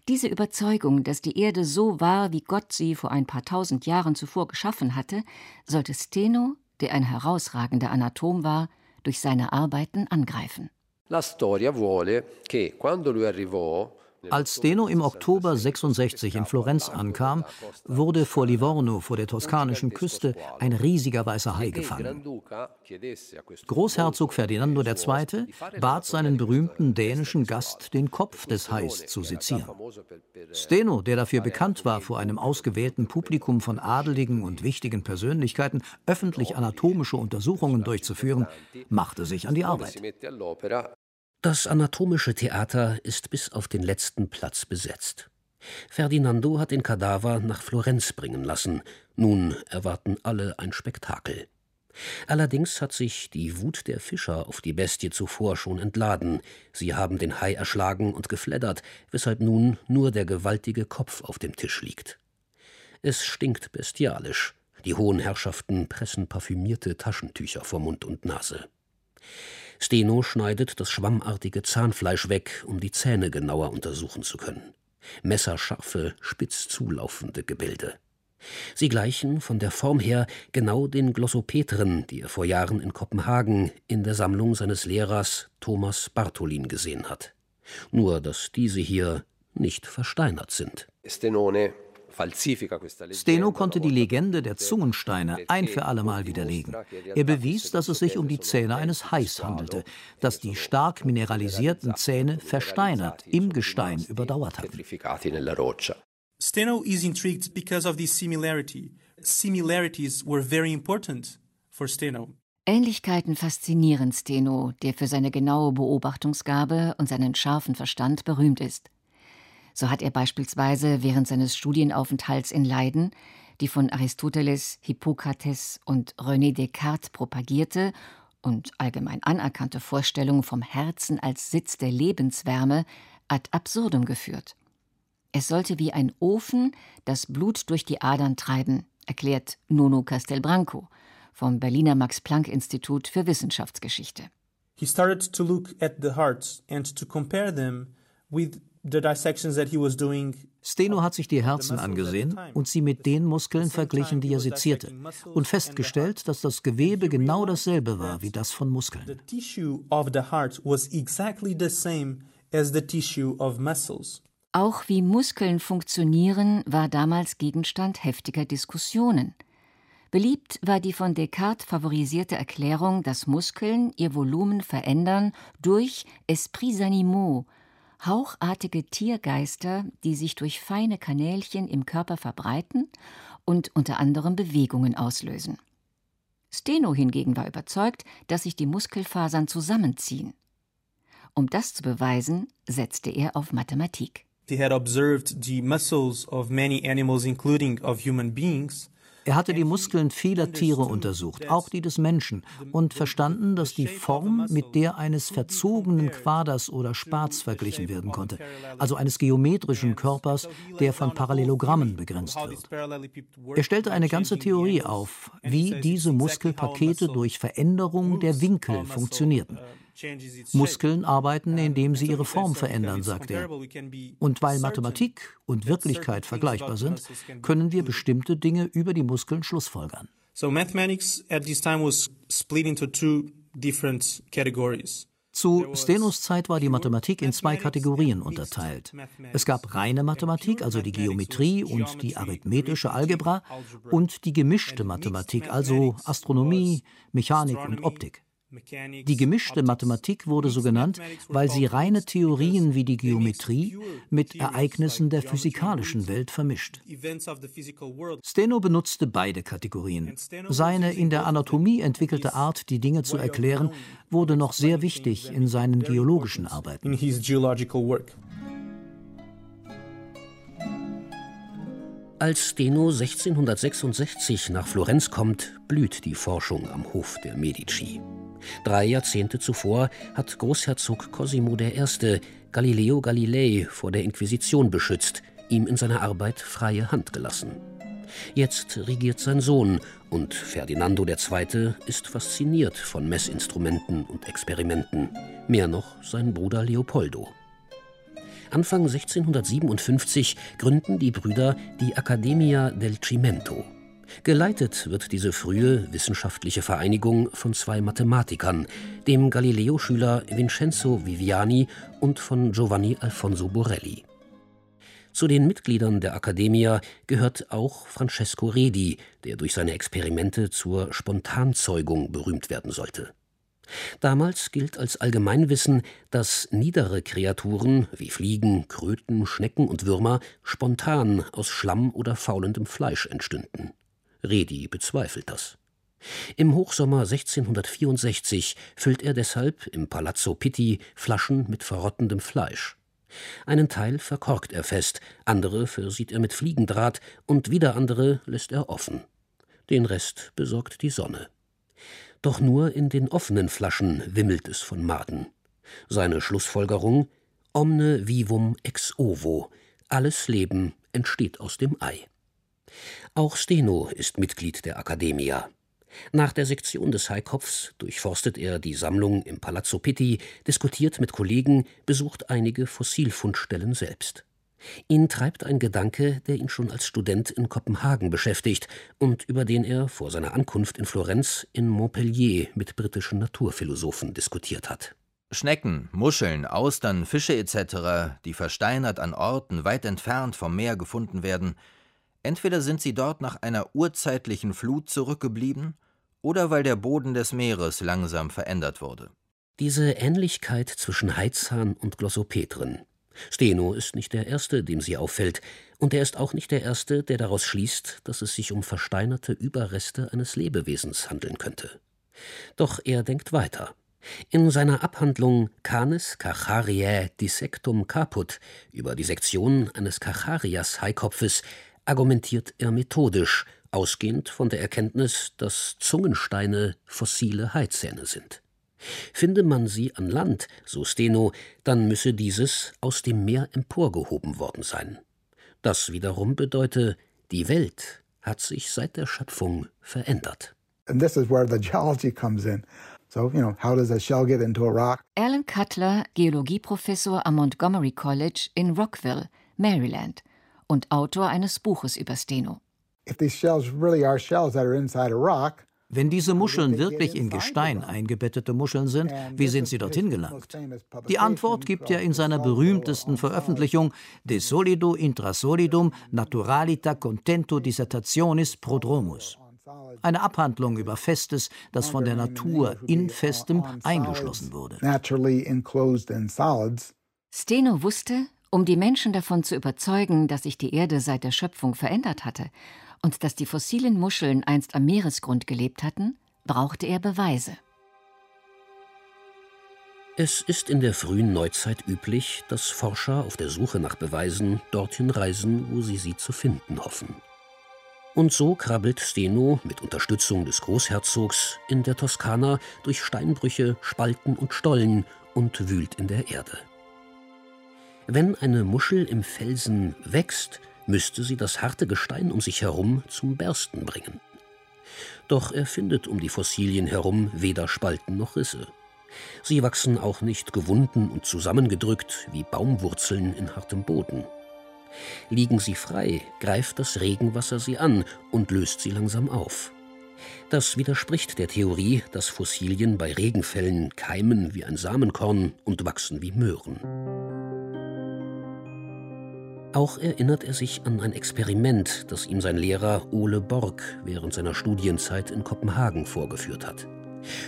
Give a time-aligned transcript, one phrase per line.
[0.10, 4.16] Diese Überzeugung, dass die Erde so war, wie Gott sie vor ein paar tausend Jahren
[4.16, 5.24] zuvor geschaffen hatte,
[5.66, 8.70] sollte Steno der ein herausragender Anatom war,
[9.04, 10.70] durch seine Arbeiten angreifen.
[11.10, 13.90] La storia vuole che quando lui arrivò
[14.30, 17.44] als Steno im Oktober 66 in Florenz ankam,
[17.86, 22.42] wurde vor Livorno, vor der toskanischen Küste, ein riesiger weißer Hai gefangen.
[23.68, 25.48] Großherzog Ferdinando II.
[25.80, 29.66] bat seinen berühmten dänischen Gast, den Kopf des Hais zu sezieren.
[30.52, 36.56] Steno, der dafür bekannt war, vor einem ausgewählten Publikum von adeligen und wichtigen Persönlichkeiten öffentlich
[36.56, 38.48] anatomische Untersuchungen durchzuführen,
[38.90, 40.02] machte sich an die Arbeit.
[41.42, 45.30] Das anatomische Theater ist bis auf den letzten Platz besetzt.
[45.88, 48.82] Ferdinando hat den Kadaver nach Florenz bringen lassen.
[49.16, 51.48] Nun erwarten alle ein Spektakel.
[52.26, 56.42] Allerdings hat sich die Wut der Fischer auf die Bestie zuvor schon entladen.
[56.74, 61.56] Sie haben den Hai erschlagen und gefleddert, weshalb nun nur der gewaltige Kopf auf dem
[61.56, 62.20] Tisch liegt.
[63.04, 64.56] Es stinkt bestialisch.
[64.86, 68.68] Die hohen Herrschaften pressen parfümierte Taschentücher vor Mund und Nase.
[69.80, 74.74] Steno schneidet das schwammartige Zahnfleisch weg, um die Zähne genauer untersuchen zu können.
[75.24, 77.96] Messerscharfe, spitz zulaufende Gebilde.
[78.76, 83.72] Sie gleichen von der Form her genau den Glossopetren, die er vor Jahren in Kopenhagen
[83.88, 87.34] in der Sammlung seines Lehrers Thomas Bartholin gesehen hat.
[87.92, 90.88] Nur, dass diese hier nicht versteinert sind.
[91.06, 91.74] Stenone
[93.12, 96.76] Steno konnte die Legende der Zungensteine ein für allemal widerlegen.
[97.16, 99.84] Er bewies, dass es sich um die Zähne eines Hais handelte,
[100.20, 104.80] das die stark mineralisierten Zähne versteinert im Gestein überdauert hatten.
[106.40, 108.92] Steno is intrigued because of this similarity.
[109.20, 111.40] Similarities were very important
[111.72, 112.30] for Steno.
[112.68, 118.92] Ähnlichkeiten faszinieren Steno, der für seine genaue Beobachtungsgabe und seinen scharfen Verstand berühmt ist.
[119.80, 123.12] So hat er beispielsweise während seines Studienaufenthalts in Leiden
[123.62, 127.94] die von Aristoteles, Hippokrates und René Descartes propagierte
[128.42, 132.86] und allgemein anerkannte Vorstellung vom Herzen als Sitz der Lebenswärme
[133.28, 134.56] ad absurdum geführt.
[135.32, 136.72] Es sollte wie ein Ofen
[137.06, 140.88] das Blut durch die Adern treiben, erklärt Nono Castelbranco
[141.34, 144.24] vom Berliner Max-Planck-Institut für Wissenschaftsgeschichte.
[144.74, 147.94] He started to look at the hearts and to compare them
[148.32, 148.60] with
[150.64, 154.94] Steno hat sich die Herzen angesehen und sie mit den Muskeln verglichen, die er sezierte,
[155.34, 159.22] und festgestellt, dass das Gewebe genau dasselbe war wie das von Muskeln.
[164.54, 169.36] Auch wie Muskeln funktionieren, war damals Gegenstand heftiger Diskussionen.
[170.10, 177.46] Beliebt war die von Descartes favorisierte Erklärung, dass Muskeln ihr Volumen verändern durch Esprits animaux,
[178.06, 182.90] hauchartige Tiergeister, die sich durch feine Kanälchen im Körper verbreiten
[183.46, 185.58] und unter anderem Bewegungen auslösen.
[186.50, 190.34] Steno hingegen war überzeugt, dass sich die Muskelfasern zusammenziehen.
[191.34, 194.26] Um das zu beweisen, setzte er auf Mathematik.
[194.50, 198.90] He had observed the muscles of many animals, including of human beings,
[199.28, 203.88] er hatte die Muskeln vieler Tiere untersucht, auch die des Menschen, und verstanden, dass die
[203.88, 208.40] Form mit der eines verzogenen Quaders oder Spats verglichen werden konnte,
[208.78, 210.48] also eines geometrischen Körpers,
[210.80, 212.70] der von Parallelogrammen begrenzt wird.
[213.56, 219.60] Er stellte eine ganze Theorie auf, wie diese Muskelpakete durch Veränderung der Winkel funktionierten.
[220.54, 223.50] Muskeln arbeiten, indem sie ihre Form verändern, sagt er.
[224.20, 227.02] Und weil Mathematik und Wirklichkeit vergleichbar sind,
[227.42, 230.10] können wir bestimmte Dinge über die Muskeln schlussfolgern.
[230.34, 235.08] So mathematics at this time was split into two different categories.
[235.32, 238.92] Zu Stenos Zeit war die Mathematik in zwei Kategorien unterteilt.
[239.34, 243.44] Es gab reine Mathematik, also die Geometrie und die arithmetische Algebra,
[243.92, 248.24] und die gemischte Mathematik, also Astronomie, Mechanik und Optik.
[248.50, 253.78] Die gemischte Mathematik wurde so genannt, weil sie reine Theorien wie die Geometrie
[254.10, 256.82] mit Ereignissen der physikalischen Welt vermischt.
[258.24, 260.14] Steno benutzte beide Kategorien.
[260.48, 263.72] Seine in der Anatomie entwickelte Art, die Dinge zu erklären,
[264.10, 266.94] wurde noch sehr wichtig in seinen geologischen Arbeiten.
[272.20, 278.02] Als Steno 1666 nach Florenz kommt, blüht die Forschung am Hof der Medici.
[278.64, 282.20] Drei Jahrzehnte zuvor hat Großherzog Cosimo I.
[282.52, 287.52] Galileo Galilei vor der Inquisition beschützt, ihm in seiner Arbeit freie Hand gelassen.
[288.36, 291.74] Jetzt regiert sein Sohn und Ferdinando II.
[291.86, 295.10] ist fasziniert von Messinstrumenten und Experimenten,
[295.48, 297.28] mehr noch sein Bruder Leopoldo.
[298.50, 303.66] Anfang 1657 gründen die Brüder die Accademia del Cimento.
[304.24, 308.68] Geleitet wird diese frühe wissenschaftliche Vereinigung von zwei Mathematikern,
[309.08, 311.68] dem Galileo-Schüler Vincenzo Viviani
[312.00, 314.04] und von Giovanni Alfonso Borelli.
[315.14, 322.12] Zu den Mitgliedern der Accademia gehört auch Francesco Redi, der durch seine Experimente zur Spontanzeugung
[322.12, 323.14] berühmt werden sollte.
[324.00, 331.48] Damals gilt als Allgemeinwissen, dass niedere Kreaturen wie Fliegen, Kröten, Schnecken und Würmer spontan aus
[331.48, 333.74] Schlamm oder faulendem Fleisch entstünden.
[334.24, 335.58] Redi bezweifelt das.
[336.36, 342.78] Im Hochsommer 1664 füllt er deshalb im Palazzo Pitti Flaschen mit verrottendem Fleisch.
[343.46, 348.70] Einen Teil verkorkt er fest, andere versieht er mit Fliegendraht und wieder andere lässt er
[348.70, 349.02] offen.
[349.70, 351.30] Den Rest besorgt die Sonne.
[352.22, 355.28] Doch nur in den offenen Flaschen wimmelt es von Maden.
[355.90, 357.10] Seine Schlussfolgerung
[357.54, 359.50] Omne vivum ex ovo.
[359.90, 362.06] Alles Leben entsteht aus dem Ei.
[363.14, 365.50] Auch Steno ist Mitglied der Accademia.
[366.12, 371.66] Nach der Sektion des Haikopfs durchforstet er die Sammlung im Palazzo Pitti, diskutiert mit Kollegen,
[371.86, 374.24] besucht einige Fossilfundstellen selbst.
[374.88, 379.64] Ihn treibt ein Gedanke, der ihn schon als Student in Kopenhagen beschäftigt und über den
[379.64, 384.96] er vor seiner Ankunft in Florenz in Montpellier mit britischen Naturphilosophen diskutiert hat.
[385.30, 391.56] Schnecken, Muscheln, Austern, Fische etc., die versteinert an Orten weit entfernt vom Meer gefunden werden,
[392.24, 395.76] Entweder sind sie dort nach einer urzeitlichen Flut zurückgeblieben,
[396.22, 399.10] oder weil der Boden des Meeres langsam verändert wurde.
[399.60, 402.80] Diese Ähnlichkeit zwischen Heizhahn und Glossopetren.
[403.32, 405.42] Steno ist nicht der Erste, dem sie auffällt,
[405.80, 409.32] und er ist auch nicht der Erste, der daraus schließt, dass es sich um versteinerte
[409.32, 411.80] Überreste eines Lebewesens handeln könnte.
[412.56, 413.76] Doch er denkt weiter.
[414.30, 418.40] In seiner Abhandlung Canis Cachariae Dissectum Caput
[418.72, 421.42] über die Sektion eines Cacharias-Haikopfes
[421.88, 428.42] argumentiert er methodisch, ausgehend von der Erkenntnis, dass Zungensteine fossile Haizähne sind.
[429.14, 431.32] Finde man sie an Land, so Steno,
[431.64, 435.00] dann müsse dieses aus dem Meer emporgehoben worden sein.
[435.62, 436.98] Das wiederum bedeute,
[437.32, 440.56] die Welt hat sich seit der Schöpfung verändert.
[440.88, 442.64] And this is where the geology comes in.
[443.10, 445.02] So, you know, how does a shell get into a rock?
[445.16, 450.22] Alan Cutler, Geologieprofessor am Montgomery College in Rockville, Maryland
[450.68, 452.60] und Autor eines Buches über Steno.
[455.90, 460.58] Wenn diese Muscheln wirklich in Gestein eingebettete Muscheln sind, wie sind sie dorthin gelangt?
[461.08, 463.94] Die Antwort gibt er in seiner berühmtesten Veröffentlichung
[464.26, 469.38] De solido intrasolidum naturalita contento dissertationis prodromus.
[470.02, 474.78] Eine Abhandlung über Festes, das von der Natur in Festem eingeschlossen wurde.
[477.30, 481.76] Steno wusste, um die Menschen davon zu überzeugen, dass sich die Erde seit der Schöpfung
[481.76, 482.50] verändert hatte
[483.02, 487.58] und dass die fossilen Muscheln einst am Meeresgrund gelebt hatten, brauchte er Beweise.
[490.20, 495.12] Es ist in der frühen Neuzeit üblich, dass Forscher auf der Suche nach Beweisen dorthin
[495.12, 497.14] reisen, wo sie sie zu finden hoffen.
[498.16, 504.56] Und so krabbelt Steno mit Unterstützung des Großherzogs in der Toskana durch Steinbrüche, Spalten und
[504.56, 506.58] Stollen und wühlt in der Erde.
[508.10, 513.36] Wenn eine Muschel im Felsen wächst, müsste sie das harte Gestein um sich herum zum
[513.36, 514.22] Bersten bringen.
[515.28, 518.68] Doch er findet um die Fossilien herum weder Spalten noch Risse.
[519.44, 524.24] Sie wachsen auch nicht gewunden und zusammengedrückt wie Baumwurzeln in hartem Boden.
[525.30, 529.74] Liegen sie frei, greift das Regenwasser sie an und löst sie langsam auf.
[530.50, 536.32] Das widerspricht der Theorie, dass Fossilien bei Regenfällen keimen wie ein Samenkorn und wachsen wie
[536.32, 536.80] Möhren.
[539.78, 544.56] Auch erinnert er sich an ein Experiment, das ihm sein Lehrer Ole Borg während seiner
[544.56, 546.88] Studienzeit in Kopenhagen vorgeführt hat.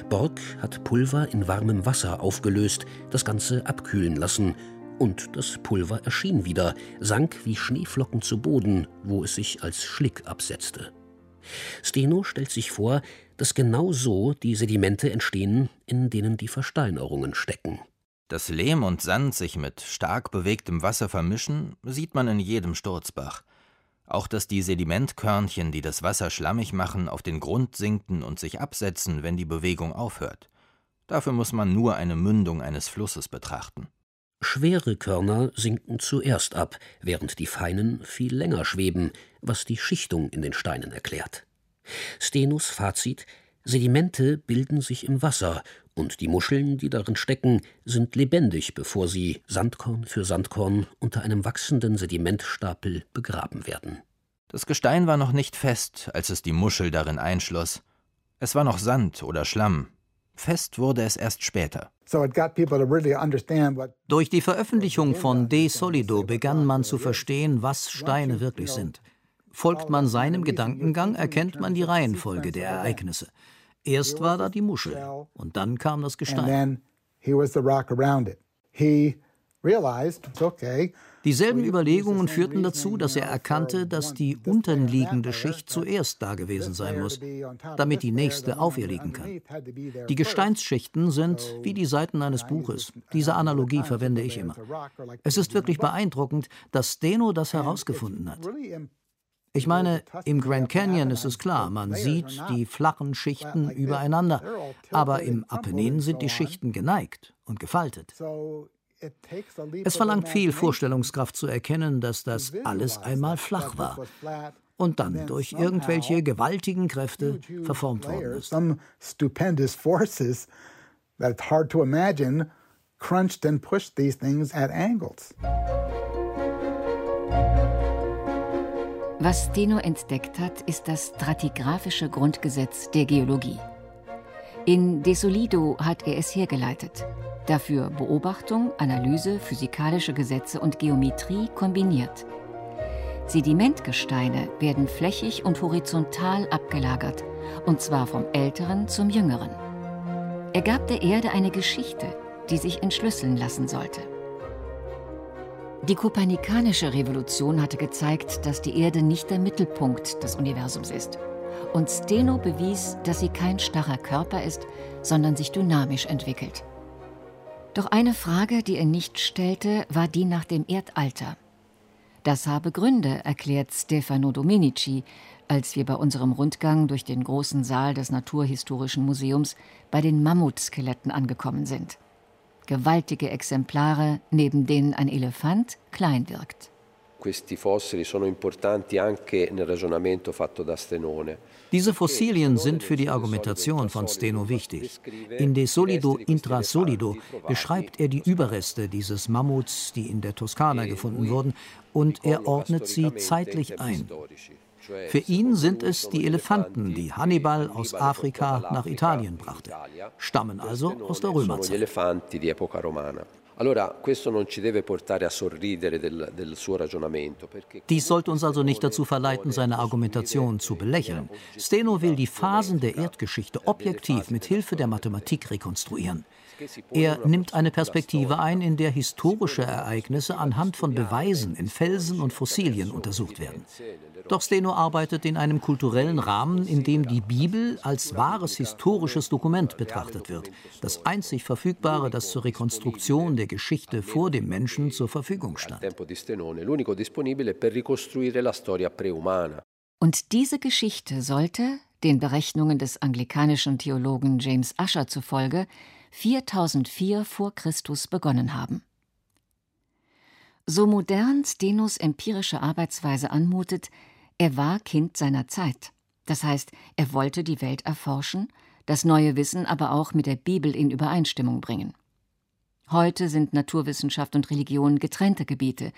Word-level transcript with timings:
Borg 0.10 0.39
hat 0.62 0.84
Pulver 0.84 1.34
in 1.34 1.48
warmem 1.48 1.88
Wasser 1.88 2.22
aufgelöst, 2.22 2.86
das 3.10 3.26
Ganze 3.26 3.65
abkühlen 3.65 4.15
lassen, 4.15 4.54
und 5.00 5.36
das 5.36 5.58
Pulver 5.63 6.06
erschien 6.06 6.46
wieder, 6.46 6.76
sank 7.00 7.36
wie 7.46 7.56
Schneeflocken 7.56 8.22
zu 8.22 8.39
Boden, 8.39 8.86
wo 9.04 9.24
es 9.24 9.34
sich 9.34 9.63
als 9.63 9.84
Schlick 9.84 10.28
absetzte. 10.28 10.92
Steno 11.82 12.22
stellt 12.22 12.52
sich 12.52 12.70
vor, 12.70 13.02
dass 13.38 13.56
genau 13.56 13.92
so 13.92 14.36
die 14.36 14.54
Sedimente 14.54 15.12
entstehen, 15.12 15.70
in 15.88 16.12
denen 16.12 16.38
die 16.38 16.48
Versteinerungen 16.48 17.34
stecken. 17.34 17.80
Dass 18.30 18.48
Lehm 18.50 18.84
und 18.84 19.02
Sand 19.02 19.34
sich 19.34 19.58
mit 19.58 19.82
stark 19.82 20.30
bewegtem 20.30 20.84
Wasser 20.84 21.10
vermischen, 21.10 21.76
sieht 21.82 22.13
man 22.13 22.28
in 22.28 22.39
jedem 22.39 22.76
Sturzbach. 22.76 23.42
Auch 24.06 24.28
dass 24.28 24.48
die 24.48 24.62
Sedimentkörnchen, 24.62 25.72
die 25.72 25.82
das 25.82 26.04
Wasser 26.04 26.30
schlammig 26.30 26.72
machen, 26.72 27.10
auf 27.10 27.24
den 27.24 27.39
Grund 27.39 27.76
sinken 27.76 28.22
und 28.22 28.39
sich 28.39 28.62
absetzen, 28.62 29.24
wenn 29.24 29.36
die 29.36 29.46
Bewegung 29.46 29.94
aufhört. 29.94 30.52
Dafür 31.08 31.34
muss 31.34 31.54
man 31.54 31.74
nur 31.74 31.96
eine 31.96 32.15
Mündung 32.15 32.62
eines 32.62 32.88
Flusses 32.88 33.28
betrachten. 33.30 33.88
Schwere 34.42 34.96
Körner 34.96 35.52
sinken 35.56 35.98
zuerst 35.98 36.56
ab, 36.56 36.78
während 37.02 37.39
die 37.39 37.48
feinen 37.48 38.04
viel 38.04 38.36
länger 38.36 38.63
schweben, 38.63 39.12
was 39.42 39.65
die 39.65 39.78
Schichtung 39.78 40.30
in 40.30 40.44
den 40.44 40.54
Steinen 40.54 40.92
erklärt. 40.92 41.48
Stenus 42.20 42.68
Fazit 42.68 43.26
Sedimente 43.63 44.38
bilden 44.38 44.82
sich 44.82 45.08
im 45.08 45.22
Wasser 45.22 45.63
und 45.99 46.21
die 46.21 46.27
Muscheln, 46.27 46.77
die 46.77 46.89
darin 46.89 47.15
stecken, 47.15 47.62
sind 47.85 48.15
lebendig, 48.15 48.73
bevor 48.73 49.07
sie 49.07 49.41
Sandkorn 49.47 50.05
für 50.05 50.23
Sandkorn 50.23 50.88
unter 50.99 51.21
einem 51.21 51.45
wachsenden 51.45 51.97
Sedimentstapel 51.97 53.05
begraben 53.13 53.67
werden. 53.67 53.99
Das 54.47 54.65
Gestein 54.65 55.05
war 55.05 55.17
noch 55.17 55.33
nicht 55.33 55.55
fest, 55.55 56.09
als 56.13 56.29
es 56.29 56.41
die 56.41 56.53
Muschel 56.53 56.89
darin 56.89 57.19
einschloss. 57.19 57.83
Es 58.39 58.55
war 58.55 58.63
noch 58.63 58.79
Sand 58.79 59.21
oder 59.21 59.45
Schlamm. 59.45 59.89
Fest 60.33 60.79
wurde 60.79 61.03
es 61.03 61.17
erst 61.17 61.43
später. 61.43 61.91
Durch 64.07 64.29
die 64.29 64.41
Veröffentlichung 64.41 65.13
von 65.13 65.49
De 65.49 65.67
Solido 65.67 66.23
begann 66.23 66.65
man 66.65 66.83
zu 66.83 66.97
verstehen, 66.97 67.62
was 67.62 67.91
Steine 67.91 68.39
wirklich 68.39 68.71
sind. 68.71 69.01
Folgt 69.51 69.89
man 69.89 70.07
seinem 70.07 70.43
Gedankengang, 70.43 71.15
erkennt 71.15 71.59
man 71.59 71.73
die 71.73 71.83
Reihenfolge 71.83 72.51
der 72.51 72.69
Ereignisse. 72.69 73.27
Erst 73.84 74.20
war 74.20 74.38
da 74.38 74.50
die 74.50 74.62
Muschel 74.62 74.98
und 75.34 75.58
dann 75.58 75.78
kam 75.78 76.02
das 76.02 76.18
Gestein. 76.18 76.82
Dieselben 81.26 81.65
Überlegungen 81.65 82.28
führten 82.30 82.63
dazu, 82.63 82.96
dass 82.96 83.18
er 83.18 83.26
erkannte, 83.26 83.88
dass 83.88 84.13
die 84.13 84.38
unterliegende 84.46 85.34
Schicht 85.34 85.70
zuerst 85.70 86.22
da 86.22 86.36
gewesen 86.36 86.74
sein 86.74 87.00
muss, 87.00 87.20
damit 87.76 88.04
die 88.04 88.13
nächste 88.13 88.58
auf 88.60 88.78
ihr 88.78 88.88
liegen 88.88 89.12
kann. 89.12 89.42
Die 90.08 90.15
Gesteinsschichten 90.15 91.12
sind 91.12 91.58
wie 91.62 91.74
die 91.74 91.86
Seiten 91.86 92.22
eines 92.22 92.48
Buches. 92.48 92.94
Diese 93.12 93.36
Analogie 93.36 93.84
verwende 93.84 94.22
ich 94.22 94.38
immer. 94.38 94.56
Es 95.24 95.38
ist 95.38 95.54
wirklich 95.54 95.78
beeindruckend, 95.78 96.48
dass 96.72 96.94
Steno 96.94 97.34
das 97.34 97.54
herausgefunden 97.54 98.30
hat. 98.32 98.39
Ich 99.53 99.67
meine, 99.67 100.03
im 100.25 100.41
Grand 100.41 100.69
Canyon 100.69 101.12
ist 101.12 101.25
es 101.25 101.39
klar, 101.39 101.69
man 101.69 101.93
sieht 101.93 102.43
die 102.49 102.65
flachen 102.65 103.15
Schichten 103.15 103.69
übereinander, 103.71 104.41
aber 104.91 105.23
im 105.23 105.45
Apennin 105.47 105.99
sind 105.99 106.21
die 106.21 106.29
Schichten 106.29 106.71
geneigt 106.71 107.33
und 107.45 107.59
gefaltet. 107.59 108.13
Es 109.83 109.95
verlangt 109.95 110.27
viel 110.27 110.51
Vorstellungskraft 110.51 111.35
zu 111.35 111.47
erkennen, 111.47 112.01
dass 112.01 112.23
das 112.23 112.53
alles 112.63 112.97
einmal 112.97 113.38
flach 113.38 113.77
war 113.77 113.99
und 114.77 114.99
dann 114.99 115.25
durch 115.25 115.53
irgendwelche 115.53 116.21
gewaltigen 116.21 116.88
Kräfte 116.88 117.39
verformt 117.63 118.07
worden 118.07 118.38
ist. 118.38 118.53
crunched 122.99 123.45
and 123.45 123.62
pushed 123.62 123.95
these 123.95 124.17
things 124.17 124.53
at 124.53 124.69
angles. 124.69 125.33
Was 129.21 129.47
Steno 129.47 129.79
entdeckt 129.79 130.39
hat, 130.39 130.62
ist 130.62 130.88
das 130.88 131.08
stratigraphische 131.08 132.08
Grundgesetz 132.08 132.89
der 132.89 133.03
Geologie. 133.03 133.60
In 134.65 135.03
De 135.03 135.13
Solido 135.13 135.75
hat 135.77 136.08
er 136.08 136.17
es 136.17 136.34
hergeleitet. 136.34 137.05
Dafür 137.45 137.89
Beobachtung, 137.89 138.71
Analyse, 138.77 139.38
physikalische 139.38 140.13
Gesetze 140.13 140.62
und 140.62 140.79
Geometrie 140.79 141.49
kombiniert. 141.53 142.25
Sedimentgesteine 143.25 144.47
werden 144.62 144.88
flächig 144.88 145.43
und 145.43 145.62
horizontal 145.62 146.47
abgelagert, 146.49 147.25
und 147.65 147.82
zwar 147.82 148.08
vom 148.08 148.23
Älteren 148.32 148.88
zum 148.88 149.10
Jüngeren. 149.10 149.49
Er 150.53 150.62
gab 150.62 150.88
der 150.88 151.01
Erde 151.01 151.32
eine 151.32 151.51
Geschichte, 151.51 152.08
die 152.49 152.58
sich 152.58 152.82
entschlüsseln 152.84 153.36
lassen 153.36 153.67
sollte. 153.67 153.99
Die 155.88 155.96
kopernikanische 155.96 156.94
Revolution 156.94 157.62
hatte 157.62 157.78
gezeigt, 157.78 158.46
dass 158.46 158.62
die 158.62 158.78
Erde 158.80 159.02
nicht 159.02 159.30
der 159.30 159.39
Mittelpunkt 159.39 160.22
des 160.22 160.36
Universums 160.36 160.92
ist. 160.92 161.18
Und 161.74 161.89
Steno 161.89 162.38
bewies, 162.38 162.98
dass 163.06 163.22
sie 163.22 163.30
kein 163.30 163.60
starrer 163.60 163.98
Körper 163.98 164.44
ist, 164.44 164.68
sondern 165.02 165.38
sich 165.38 165.52
dynamisch 165.52 166.06
entwickelt. 166.06 166.65
Doch 167.74 167.86
eine 167.86 168.13
Frage, 168.13 168.62
die 168.62 168.76
er 168.76 168.86
nicht 168.86 169.20
stellte, 169.20 169.86
war 169.89 170.08
die 170.08 170.26
nach 170.26 170.44
dem 170.44 170.65
Erdalter. 170.68 171.38
Das 172.24 172.46
habe 172.46 172.72
Gründe, 172.72 173.22
erklärt 173.24 173.72
Stefano 173.72 174.34
Domenici, 174.34 175.04
als 175.48 175.78
wir 175.78 175.86
bei 175.86 175.96
unserem 175.96 176.34
Rundgang 176.34 176.88
durch 176.88 177.06
den 177.06 177.24
großen 177.24 177.63
Saal 177.63 177.94
des 177.94 178.12
Naturhistorischen 178.12 179.06
Museums 179.06 179.56
bei 179.92 180.02
den 180.02 180.24
Mammutskeletten 180.24 181.12
angekommen 181.12 181.65
sind 181.65 181.98
gewaltige 182.69 183.32
Exemplare, 183.32 184.21
neben 184.29 184.67
denen 184.67 184.93
ein 184.93 185.10
Elefant 185.10 185.79
klein 185.91 186.29
wirkt. 186.29 186.69
Diese 191.71 191.93
Fossilien 191.93 192.58
sind 192.58 192.84
für 192.84 192.95
die 192.95 193.10
Argumentation 193.10 193.89
von 193.89 194.08
Steno 194.08 194.47
wichtig. 194.47 195.01
In 195.38 195.53
De 195.55 195.65
Solido 195.65 196.17
intra 196.27 196.62
Solido 196.62 197.17
beschreibt 197.47 197.99
er 197.99 198.08
die 198.08 198.21
Überreste 198.23 198.88
dieses 198.88 199.27
Mammuts, 199.27 199.91
die 199.93 200.08
in 200.08 200.21
der 200.21 200.36
Toskana 200.36 200.86
gefunden 200.86 201.27
wurden, 201.27 201.53
und 201.91 202.23
er 202.23 202.47
ordnet 202.47 202.88
sie 202.88 203.13
zeitlich 203.15 203.79
ein. 203.82 204.08
Für 205.10 205.19
ihn 205.19 205.56
sind 205.56 205.84
es 205.84 206.10
die 206.10 206.25
Elefanten, 206.25 206.93
die 206.93 207.13
Hannibal 207.13 207.69
aus 207.69 207.93
Afrika 207.93 208.69
nach 208.71 208.86
Italien 208.86 209.38
brachte, 209.38 209.71
stammen 210.17 210.60
also 210.60 210.93
aus 211.08 211.21
der 211.21 211.32
Römerzeit. 211.32 211.80
Dies 217.89 218.08
sollte 218.08 218.32
uns 218.32 218.43
also 218.45 218.63
nicht 218.63 218.84
dazu 218.84 219.04
verleiten, 219.04 219.52
seine 219.52 219.80
Argumentation 219.80 220.60
zu 220.62 220.75
belächeln. 220.75 221.30
Steno 221.58 222.02
will 222.02 222.15
die 222.15 222.28
Phasen 222.28 222.80
der 222.80 222.95
Erdgeschichte 222.95 223.67
objektiv 223.67 224.32
mit 224.32 224.45
Hilfe 224.45 224.78
der 224.78 224.88
Mathematik 224.88 225.52
rekonstruieren. 225.52 226.23
Er 226.91 227.26
nimmt 227.26 227.54
eine 227.54 227.72
Perspektive 227.72 228.39
ein, 228.39 228.62
in 228.62 228.78
der 228.78 228.91
historische 228.91 229.63
Ereignisse 229.63 230.38
anhand 230.38 230.78
von 230.78 230.93
Beweisen 230.93 231.56
in 231.56 231.67
Felsen 231.67 232.22
und 232.22 232.34
Fossilien 232.34 232.91
untersucht 232.91 233.39
werden. 233.39 233.65
Doch 234.28 234.41
Steno 234.41 234.74
arbeitet 234.74 235.26
in 235.26 235.38
einem 235.38 235.62
kulturellen 235.62 236.19
Rahmen, 236.19 236.67
in 236.67 236.84
dem 236.84 237.08
die 237.08 237.22
Bibel 237.22 237.80
als 237.82 238.15
wahres 238.15 238.58
historisches 238.58 239.30
Dokument 239.30 239.78
betrachtet 239.78 240.30
wird, 240.30 240.52
das 240.82 241.06
einzig 241.06 241.43
verfügbare, 241.43 242.10
das 242.10 242.32
zur 242.32 242.45
Rekonstruktion 242.45 243.36
der 243.36 243.48
Geschichte 243.48 244.04
vor 244.04 244.30
dem 244.30 244.48
Menschen 244.48 244.91
zur 244.91 245.08
Verfügung 245.08 245.58
stand. 245.58 245.82
Und 250.02 250.32
diese 250.32 250.60
Geschichte 250.60 251.22
sollte, 251.22 251.80
den 252.04 252.19
Berechnungen 252.19 252.78
des 252.78 253.02
anglikanischen 253.02 253.78
Theologen 253.78 254.39
James 254.39 254.74
Usher 254.82 255.08
zufolge, 255.08 255.67
4004 256.12 257.26
vor 257.26 257.54
Christus 257.54 258.08
begonnen 258.08 258.54
haben. 258.54 258.84
So 260.65 260.86
modern 260.86 261.43
Stenos 261.45 261.98
empirische 261.98 262.62
Arbeitsweise 262.62 263.32
anmutet, 263.32 263.89
er 264.38 264.56
war 264.56 264.80
Kind 264.80 265.17
seiner 265.17 265.48
Zeit. 265.48 265.91
Das 266.26 266.43
heißt, 266.43 266.72
er 266.95 267.12
wollte 267.12 267.43
die 267.43 267.62
Welt 267.62 267.86
erforschen, 267.86 268.50
das 268.86 269.04
neue 269.04 269.36
Wissen 269.36 269.65
aber 269.65 269.91
auch 269.91 270.13
mit 270.13 270.26
der 270.26 270.36
Bibel 270.36 270.76
in 270.76 270.91
Übereinstimmung 270.91 271.60
bringen. 271.60 271.93
Heute 272.91 273.30
sind 273.30 273.54
Naturwissenschaft 273.54 274.36
und 274.36 274.50
Religion 274.50 275.00
getrennte 275.00 275.45
Gebiete, 275.45 275.91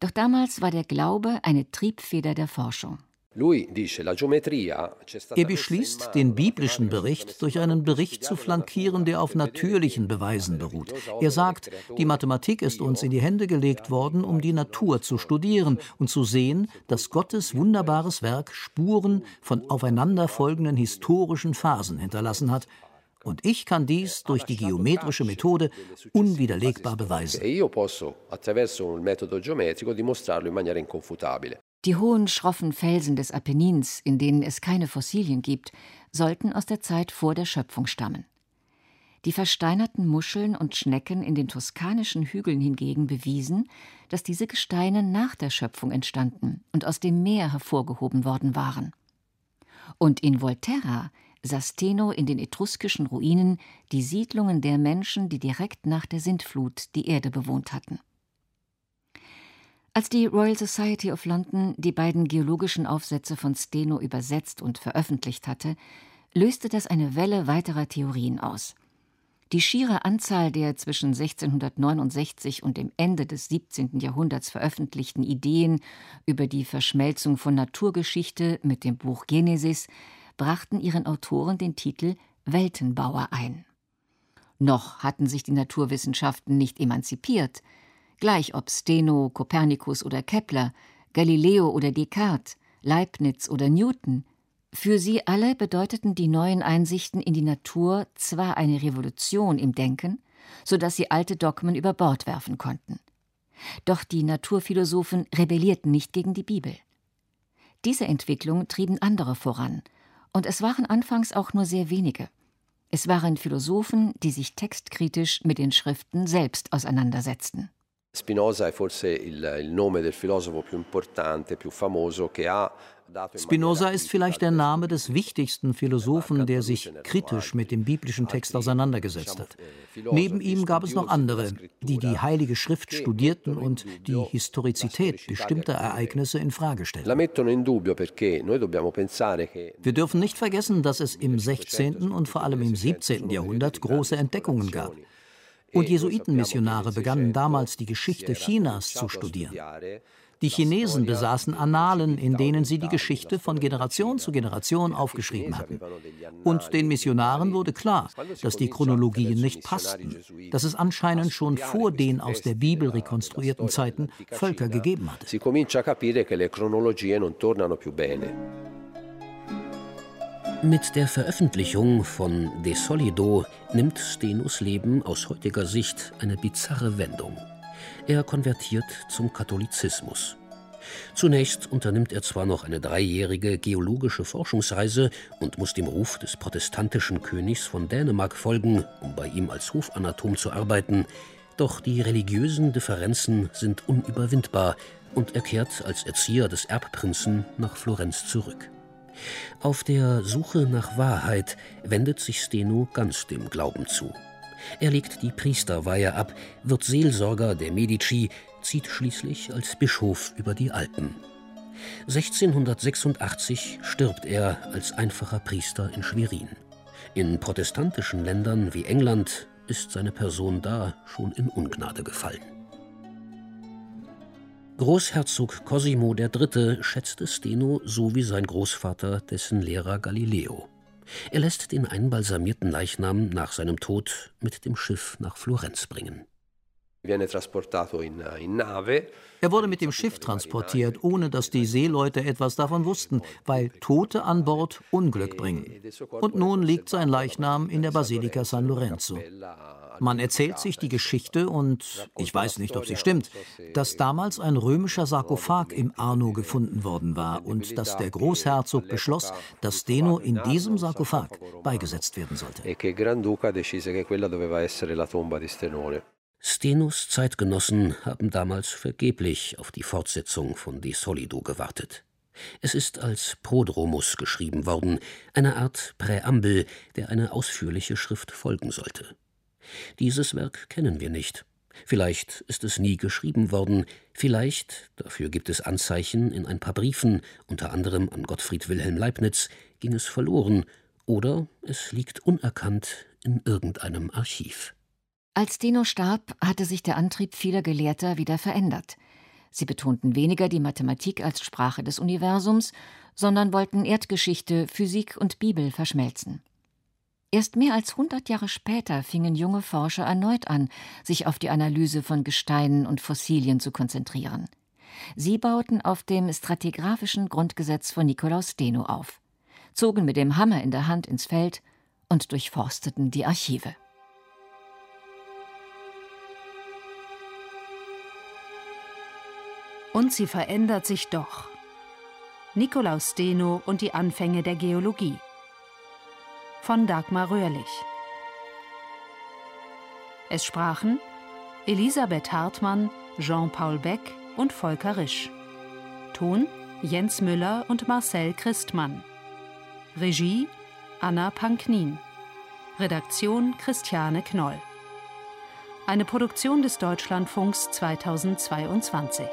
doch 0.00 0.10
damals 0.10 0.62
war 0.62 0.70
der 0.70 0.84
Glaube 0.84 1.40
eine 1.42 1.70
Triebfeder 1.70 2.34
der 2.34 2.48
Forschung. 2.48 2.98
Er 5.36 5.44
beschließt, 5.44 6.14
den 6.14 6.34
biblischen 6.34 6.88
Bericht 6.88 7.40
durch 7.42 7.58
einen 7.58 7.82
Bericht 7.82 8.24
zu 8.24 8.36
flankieren, 8.36 9.04
der 9.04 9.22
auf 9.22 9.34
natürlichen 9.34 10.08
Beweisen 10.08 10.58
beruht. 10.58 10.92
Er 11.20 11.30
sagt, 11.30 11.70
die 11.96 12.04
Mathematik 12.04 12.62
ist 12.62 12.80
uns 12.80 13.02
in 13.02 13.10
die 13.10 13.20
Hände 13.20 13.46
gelegt 13.46 13.90
worden, 13.90 14.24
um 14.24 14.40
die 14.40 14.52
Natur 14.52 15.02
zu 15.02 15.18
studieren 15.18 15.78
und 15.98 16.08
zu 16.08 16.24
sehen, 16.24 16.70
dass 16.86 17.10
Gottes 17.10 17.54
wunderbares 17.54 18.22
Werk 18.22 18.52
Spuren 18.54 19.24
von 19.40 19.68
aufeinanderfolgenden 19.70 20.76
historischen 20.76 21.54
Phasen 21.54 21.98
hinterlassen 21.98 22.50
hat. 22.50 22.66
Und 23.22 23.44
ich 23.44 23.66
kann 23.66 23.86
dies 23.86 24.22
durch 24.22 24.44
die 24.44 24.56
geometrische 24.56 25.24
Methode 25.24 25.70
unwiderlegbar 26.12 26.96
beweisen. 26.96 27.42
Die 31.86 31.96
hohen, 31.96 32.28
schroffen 32.28 32.72
Felsen 32.72 33.16
des 33.16 33.30
Apennins, 33.30 34.00
in 34.04 34.18
denen 34.18 34.42
es 34.42 34.60
keine 34.60 34.86
Fossilien 34.86 35.40
gibt, 35.40 35.72
sollten 36.12 36.52
aus 36.52 36.66
der 36.66 36.80
Zeit 36.80 37.10
vor 37.10 37.34
der 37.34 37.46
Schöpfung 37.46 37.86
stammen. 37.86 38.26
Die 39.24 39.32
versteinerten 39.32 40.06
Muscheln 40.06 40.56
und 40.56 40.76
Schnecken 40.76 41.22
in 41.22 41.34
den 41.34 41.48
toskanischen 41.48 42.22
Hügeln 42.22 42.60
hingegen 42.60 43.06
bewiesen, 43.06 43.68
dass 44.08 44.22
diese 44.22 44.46
Gesteine 44.46 45.02
nach 45.02 45.34
der 45.34 45.50
Schöpfung 45.50 45.90
entstanden 45.90 46.64
und 46.72 46.86
aus 46.86 47.00
dem 47.00 47.22
Meer 47.22 47.52
hervorgehoben 47.52 48.24
worden 48.24 48.54
waren. 48.54 48.92
Und 49.98 50.20
in 50.20 50.40
Volterra 50.40 51.10
sah 51.42 51.60
Steno 51.60 52.10
in 52.10 52.26
den 52.26 52.38
etruskischen 52.38 53.06
Ruinen 53.06 53.58
die 53.92 54.02
Siedlungen 54.02 54.60
der 54.60 54.78
Menschen, 54.78 55.28
die 55.28 55.38
direkt 55.38 55.86
nach 55.86 56.06
der 56.06 56.20
Sintflut 56.20 56.94
die 56.94 57.06
Erde 57.06 57.30
bewohnt 57.30 57.72
hatten. 57.72 58.00
Als 59.92 60.08
die 60.08 60.26
Royal 60.26 60.56
Society 60.56 61.10
of 61.10 61.24
London 61.24 61.74
die 61.76 61.90
beiden 61.90 62.28
geologischen 62.28 62.86
Aufsätze 62.86 63.36
von 63.36 63.56
Steno 63.56 64.00
übersetzt 64.00 64.62
und 64.62 64.78
veröffentlicht 64.78 65.48
hatte, 65.48 65.74
löste 66.32 66.68
das 66.68 66.86
eine 66.86 67.16
Welle 67.16 67.48
weiterer 67.48 67.88
Theorien 67.88 68.38
aus. 68.38 68.76
Die 69.52 69.60
schiere 69.60 70.04
Anzahl 70.04 70.52
der 70.52 70.76
zwischen 70.76 71.08
1669 71.08 72.62
und 72.62 72.76
dem 72.76 72.92
Ende 72.96 73.26
des 73.26 73.48
17. 73.48 73.98
Jahrhunderts 73.98 74.48
veröffentlichten 74.48 75.24
Ideen 75.24 75.80
über 76.24 76.46
die 76.46 76.64
Verschmelzung 76.64 77.36
von 77.36 77.56
Naturgeschichte 77.56 78.60
mit 78.62 78.84
dem 78.84 78.96
Buch 78.96 79.26
Genesis 79.26 79.88
brachten 80.36 80.80
ihren 80.80 81.06
Autoren 81.06 81.58
den 81.58 81.74
Titel 81.74 82.14
Weltenbauer 82.44 83.28
ein. 83.32 83.64
Noch 84.60 85.00
hatten 85.00 85.26
sich 85.26 85.42
die 85.42 85.50
Naturwissenschaften 85.50 86.56
nicht 86.56 86.78
emanzipiert, 86.78 87.62
gleich 88.20 88.54
ob 88.54 88.70
Steno, 88.70 89.30
Kopernikus 89.30 90.04
oder 90.04 90.22
Kepler, 90.22 90.72
Galileo 91.12 91.70
oder 91.70 91.90
Descartes, 91.90 92.56
Leibniz 92.82 93.48
oder 93.48 93.68
Newton, 93.68 94.24
für 94.72 94.98
sie 94.98 95.26
alle 95.26 95.56
bedeuteten 95.56 96.14
die 96.14 96.28
neuen 96.28 96.62
Einsichten 96.62 97.20
in 97.20 97.34
die 97.34 97.42
Natur 97.42 98.06
zwar 98.14 98.56
eine 98.56 98.80
Revolution 98.82 99.58
im 99.58 99.74
Denken, 99.74 100.22
so 100.64 100.76
dass 100.76 100.96
sie 100.96 101.10
alte 101.10 101.36
Dogmen 101.36 101.74
über 101.74 101.92
Bord 101.92 102.26
werfen 102.26 102.56
konnten. 102.56 103.00
Doch 103.84 104.04
die 104.04 104.22
Naturphilosophen 104.22 105.26
rebellierten 105.36 105.90
nicht 105.90 106.12
gegen 106.12 106.34
die 106.34 106.44
Bibel. 106.44 106.76
Diese 107.84 108.04
Entwicklung 108.04 108.68
trieben 108.68 109.00
andere 109.02 109.34
voran, 109.34 109.82
und 110.32 110.46
es 110.46 110.62
waren 110.62 110.86
anfangs 110.86 111.32
auch 111.32 111.52
nur 111.52 111.64
sehr 111.64 111.90
wenige. 111.90 112.28
Es 112.90 113.08
waren 113.08 113.36
Philosophen, 113.36 114.12
die 114.22 114.30
sich 114.30 114.54
textkritisch 114.54 115.42
mit 115.44 115.58
den 115.58 115.72
Schriften 115.72 116.26
selbst 116.26 116.72
auseinandersetzten. 116.72 117.70
Spinoza 118.12 118.66
è 118.66 118.72
forse 118.72 119.08
il, 119.08 119.58
il 119.60 119.70
nome 119.70 120.00
del 120.00 120.12
filosofo 120.12 120.62
più 120.62 120.76
importante, 120.76 121.56
più 121.56 121.70
famoso, 121.70 122.28
che 122.30 122.48
ha 122.48 122.72
Spinoza 123.36 123.90
ist 123.90 124.08
vielleicht 124.08 124.40
der 124.40 124.52
Name 124.52 124.86
des 124.86 125.12
wichtigsten 125.12 125.74
Philosophen, 125.74 126.46
der 126.46 126.62
sich 126.62 126.92
kritisch 127.02 127.54
mit 127.54 127.72
dem 127.72 127.82
biblischen 127.82 128.28
Text 128.28 128.54
auseinandergesetzt 128.54 129.40
hat. 129.40 129.56
Neben 130.12 130.40
ihm 130.40 130.64
gab 130.64 130.84
es 130.84 130.94
noch 130.94 131.08
andere, 131.08 131.50
die 131.80 131.98
die 131.98 132.20
Heilige 132.20 132.54
Schrift 132.54 132.94
studierten 132.94 133.56
und 133.56 133.84
die 134.06 134.22
Historizität 134.30 135.26
bestimmter 135.26 135.72
Ereignisse 135.72 136.38
in 136.38 136.52
Frage 136.52 136.86
stellten. 136.86 137.08
Wir 137.08 137.26
dürfen 139.92 140.20
nicht 140.20 140.38
vergessen, 140.38 140.84
dass 140.84 141.00
es 141.00 141.16
im 141.16 141.40
16. 141.40 142.12
und 142.12 142.28
vor 142.28 142.44
allem 142.44 142.62
im 142.62 142.76
17. 142.76 143.28
Jahrhundert 143.28 143.80
große 143.80 144.16
Entdeckungen 144.16 144.70
gab. 144.70 144.94
Und 145.72 145.88
Jesuitenmissionare 145.88 146.92
begannen 146.92 147.32
damals 147.32 147.76
die 147.76 147.86
Geschichte 147.86 148.32
Chinas 148.34 148.92
zu 148.92 149.08
studieren. 149.08 149.54
Die 150.42 150.48
Chinesen 150.48 151.04
besaßen 151.04 151.52
Annalen, 151.52 152.16
in 152.16 152.38
denen 152.38 152.64
sie 152.64 152.78
die 152.78 152.88
Geschichte 152.88 153.38
von 153.38 153.60
Generation 153.60 154.18
zu 154.18 154.32
Generation 154.32 154.94
aufgeschrieben 154.94 155.58
hatten. 155.58 155.80
Und 156.44 156.72
den 156.72 156.88
Missionaren 156.88 157.52
wurde 157.52 157.74
klar, 157.74 158.08
dass 158.40 158.56
die 158.56 158.70
Chronologien 158.70 159.38
nicht 159.38 159.62
passten, 159.62 160.16
dass 160.50 160.64
es 160.64 160.74
anscheinend 160.74 161.32
schon 161.32 161.58
vor 161.58 161.92
den 161.92 162.22
aus 162.22 162.40
der 162.40 162.54
Bibel 162.54 162.88
rekonstruierten 162.88 163.68
Zeiten 163.68 164.08
Völker 164.30 164.68
gegeben 164.68 165.12
hatte. 165.12 165.26
Mit 170.62 170.94
der 170.94 171.08
Veröffentlichung 171.08 172.04
von 172.04 172.50
De 172.62 172.74
Solido 172.74 173.46
nimmt 173.72 173.98
Stenus 173.98 174.60
Leben 174.60 175.02
aus 175.02 175.30
heutiger 175.30 175.64
Sicht 175.64 176.12
eine 176.18 176.36
bizarre 176.36 176.98
Wendung. 176.98 177.38
Er 178.06 178.22
konvertiert 178.24 178.84
zum 179.08 179.32
Katholizismus. 179.32 180.36
Zunächst 181.14 181.72
unternimmt 181.72 182.12
er 182.12 182.20
zwar 182.20 182.44
noch 182.44 182.64
eine 182.64 182.78
dreijährige 182.78 183.56
geologische 183.56 184.26
Forschungsreise 184.26 185.08
und 185.40 185.56
muss 185.56 185.72
dem 185.72 185.86
Ruf 185.86 186.18
des 186.18 186.36
protestantischen 186.36 187.22
Königs 187.22 187.66
von 187.66 187.88
Dänemark 187.88 188.36
folgen, 188.36 188.84
um 189.00 189.16
bei 189.16 189.28
ihm 189.28 189.48
als 189.48 189.72
Hofanatom 189.72 190.36
zu 190.36 190.52
arbeiten, 190.52 191.06
doch 191.56 191.80
die 191.80 192.02
religiösen 192.02 192.74
Differenzen 192.74 193.48
sind 193.54 193.88
unüberwindbar 193.88 194.76
und 195.14 195.34
er 195.34 195.40
kehrt 195.40 195.86
als 195.86 196.04
Erzieher 196.04 196.48
des 196.48 196.66
Erbprinzen 196.66 197.46
nach 197.56 197.78
Florenz 197.78 198.26
zurück. 198.26 198.68
Auf 199.60 199.84
der 199.84 200.22
Suche 200.22 200.60
nach 200.60 200.96
Wahrheit 200.96 201.56
wendet 201.84 202.20
sich 202.20 202.42
Steno 202.42 202.88
ganz 202.92 203.26
dem 203.26 203.50
Glauben 203.50 203.86
zu. 203.86 204.12
Er 204.78 204.90
legt 204.90 205.22
die 205.22 205.30
Priesterweihe 205.30 206.14
ab, 206.14 206.34
wird 206.62 206.84
Seelsorger 206.84 207.54
der 207.54 207.72
Medici, 207.72 208.30
zieht 208.62 208.86
schließlich 208.86 209.52
als 209.52 209.76
Bischof 209.76 210.32
über 210.36 210.54
die 210.54 210.70
Alpen. 210.70 211.14
1686 212.08 213.80
stirbt 213.82 214.26
er 214.26 214.58
als 214.72 214.92
einfacher 214.92 215.38
Priester 215.38 215.90
in 215.94 216.02
Schwerin. 216.02 216.48
In 217.14 217.40
protestantischen 217.40 218.24
Ländern 218.24 218.74
wie 218.74 218.84
England 218.84 219.48
ist 219.66 219.92
seine 219.92 220.12
Person 220.12 220.60
da 220.60 220.94
schon 221.06 221.32
in 221.32 221.48
Ungnade 221.48 222.02
gefallen. 222.04 222.59
Großherzog 224.80 225.66
Cosimo 225.66 226.14
III. 226.14 226.78
schätzte 226.80 227.26
Steno 227.26 227.82
so 227.84 228.14
wie 228.14 228.22
sein 228.22 228.46
Großvater 228.46 229.20
dessen 229.20 229.60
Lehrer 229.60 229.98
Galileo. 229.98 230.70
Er 231.30 231.40
lässt 231.40 231.72
den 231.72 231.84
einbalsamierten 231.84 232.70
Leichnam 232.70 233.28
nach 233.28 233.52
seinem 233.52 233.78
Tod 233.78 234.32
mit 234.40 234.64
dem 234.64 234.76
Schiff 234.76 235.18
nach 235.20 235.36
Florenz 235.36 235.86
bringen. 235.86 236.24
Er 239.42 239.52
wurde 239.52 239.68
mit 239.68 239.80
dem 239.80 239.90
Schiff 239.90 240.18
transportiert, 240.18 241.02
ohne 241.02 241.30
dass 241.30 241.48
die 241.48 241.64
Seeleute 241.64 242.22
etwas 242.22 242.56
davon 242.56 242.84
wussten, 242.84 243.22
weil 243.46 243.70
Tote 243.80 244.24
an 244.24 244.44
Bord 244.44 244.82
Unglück 244.90 245.36
bringen. 245.38 245.80
Und 246.10 246.34
nun 246.34 246.62
liegt 246.62 246.90
sein 246.90 247.08
Leichnam 247.08 247.70
in 247.70 247.80
der 247.80 247.90
Basilika 247.90 248.44
San 248.44 248.66
Lorenzo. 248.66 249.18
Man 249.98 250.18
erzählt 250.18 250.58
sich 250.58 250.78
die 250.78 250.88
Geschichte, 250.88 251.48
und 251.48 252.10
ich 252.16 252.34
weiß 252.34 252.58
nicht, 252.58 252.76
ob 252.76 252.86
sie 252.86 252.96
stimmt, 252.96 253.30
dass 253.74 253.96
damals 253.96 254.40
ein 254.40 254.56
römischer 254.56 255.06
Sarkophag 255.06 255.72
im 255.72 255.92
Arno 255.96 256.32
gefunden 256.32 256.84
worden 256.84 257.16
war 257.16 257.44
und 257.44 257.76
dass 257.76 257.96
der 257.96 258.10
Großherzog 258.10 258.88
beschloss, 258.88 259.32
dass 259.60 259.80
Steno 259.80 260.18
in 260.18 260.42
diesem 260.42 260.78
Sarkophag 260.78 261.28
beigesetzt 261.62 262.16
werden 262.16 262.36
sollte. 262.36 262.62
Stenos 266.42 267.10
Zeitgenossen 267.10 267.94
haben 268.06 268.30
damals 268.30 268.70
vergeblich 268.70 269.58
auf 269.58 269.70
die 269.70 269.82
Fortsetzung 269.82 270.56
von 270.56 270.80
De 270.80 270.94
Solido 270.94 271.42
gewartet. 271.42 272.02
Es 272.62 272.74
ist 272.74 272.98
als 272.98 273.36
Prodromus 273.42 274.16
geschrieben 274.16 274.64
worden, 274.64 275.00
eine 275.34 275.56
Art 275.56 275.94
Präambel, 275.98 276.64
der 276.96 277.10
eine 277.10 277.32
ausführliche 277.32 277.94
Schrift 277.94 278.32
folgen 278.32 278.70
sollte. 278.70 279.16
Dieses 279.98 280.34
Werk 280.34 280.70
kennen 280.70 280.98
wir 280.98 281.10
nicht. 281.10 281.44
Vielleicht 281.84 282.42
ist 282.48 282.64
es 282.64 282.78
nie 282.78 282.96
geschrieben 282.96 283.52
worden, 283.52 283.84
vielleicht, 284.14 284.90
dafür 284.96 285.28
gibt 285.28 285.50
es 285.50 285.60
Anzeichen 285.60 286.32
in 286.32 286.46
ein 286.46 286.58
paar 286.58 286.74
Briefen, 286.74 287.20
unter 287.48 287.70
anderem 287.70 288.08
an 288.08 288.22
Gottfried 288.22 288.70
Wilhelm 288.70 288.96
Leibniz, 288.96 289.50
ging 289.78 289.92
es 289.92 290.06
verloren, 290.06 290.64
oder 291.04 291.48
es 291.60 291.92
liegt 291.92 292.20
unerkannt 292.20 293.04
in 293.24 293.42
irgendeinem 293.44 294.10
Archiv. 294.10 294.74
Als 295.40 295.58
Dino 295.58 295.84
starb, 295.84 296.36
hatte 296.44 296.66
sich 296.66 296.82
der 296.82 296.98
Antrieb 296.98 297.34
vieler 297.34 297.62
Gelehrter 297.62 298.18
wieder 298.18 298.36
verändert. 298.36 298.98
Sie 299.50 299.64
betonten 299.64 300.14
weniger 300.14 300.50
die 300.50 300.60
Mathematik 300.60 301.24
als 301.24 301.40
Sprache 301.40 301.82
des 301.82 301.98
Universums, 301.98 302.72
sondern 303.14 303.54
wollten 303.54 303.86
Erdgeschichte, 303.86 304.66
Physik 304.68 305.16
und 305.16 305.38
Bibel 305.38 305.70
verschmelzen. 305.70 306.42
Erst 307.30 307.56
mehr 307.56 307.72
als 307.72 307.92
100 307.92 308.28
Jahre 308.28 308.48
später 308.48 309.02
fingen 309.02 309.34
junge 309.34 309.62
Forscher 309.62 310.04
erneut 310.04 310.48
an, 310.48 310.68
sich 311.04 311.26
auf 311.26 311.38
die 311.38 311.48
Analyse 311.48 312.02
von 312.02 312.22
Gesteinen 312.22 312.84
und 312.84 313.00
Fossilien 313.00 313.60
zu 313.60 313.70
konzentrieren. 313.70 314.46
Sie 315.16 315.38
bauten 315.38 315.80
auf 315.80 316.02
dem 316.02 316.30
stratigraphischen 316.30 317.30
Grundgesetz 317.30 317.92
von 317.92 318.04
Nikolaus 318.04 318.50
Steno 318.50 318.82
auf, 318.82 319.22
zogen 319.72 320.04
mit 320.04 320.18
dem 320.18 320.36
Hammer 320.36 320.62
in 320.62 320.70
der 320.70 320.86
Hand 320.86 321.06
ins 321.06 321.24
Feld 321.24 321.62
und 322.10 322.30
durchforsteten 322.30 323.10
die 323.10 323.24
Archive. 323.24 323.74
Und 330.00 330.14
sie 330.14 330.26
verändert 330.26 330.86
sich 330.86 331.08
doch. 331.08 331.50
Nikolaus 332.54 333.10
Steno 333.10 333.60
und 333.66 333.82
die 333.82 333.92
Anfänge 333.92 334.42
der 334.42 334.54
Geologie. 334.54 335.18
Von 336.62 336.86
Dagmar 336.86 337.30
Röhrlich. 337.30 337.68
Es 340.30 340.42
sprachen 340.42 341.00
Elisabeth 341.66 342.32
Hartmann, 342.32 342.88
Jean-Paul 343.18 343.78
Beck 343.78 344.00
und 344.38 344.54
Volker 344.54 344.96
Risch. 344.96 345.30
Ton 346.14 346.46
Jens 346.80 347.20
Müller 347.20 347.66
und 347.68 347.86
Marcel 347.86 348.32
Christmann. 348.32 349.04
Regie 349.98 350.48
Anna 351.02 351.30
Panknin. 351.30 351.98
Redaktion 352.78 353.54
Christiane 353.58 354.22
Knoll. 354.22 354.58
Eine 355.86 356.06
Produktion 356.06 356.62
des 356.62 356.78
Deutschlandfunks 356.78 357.70
2022. 357.72 359.26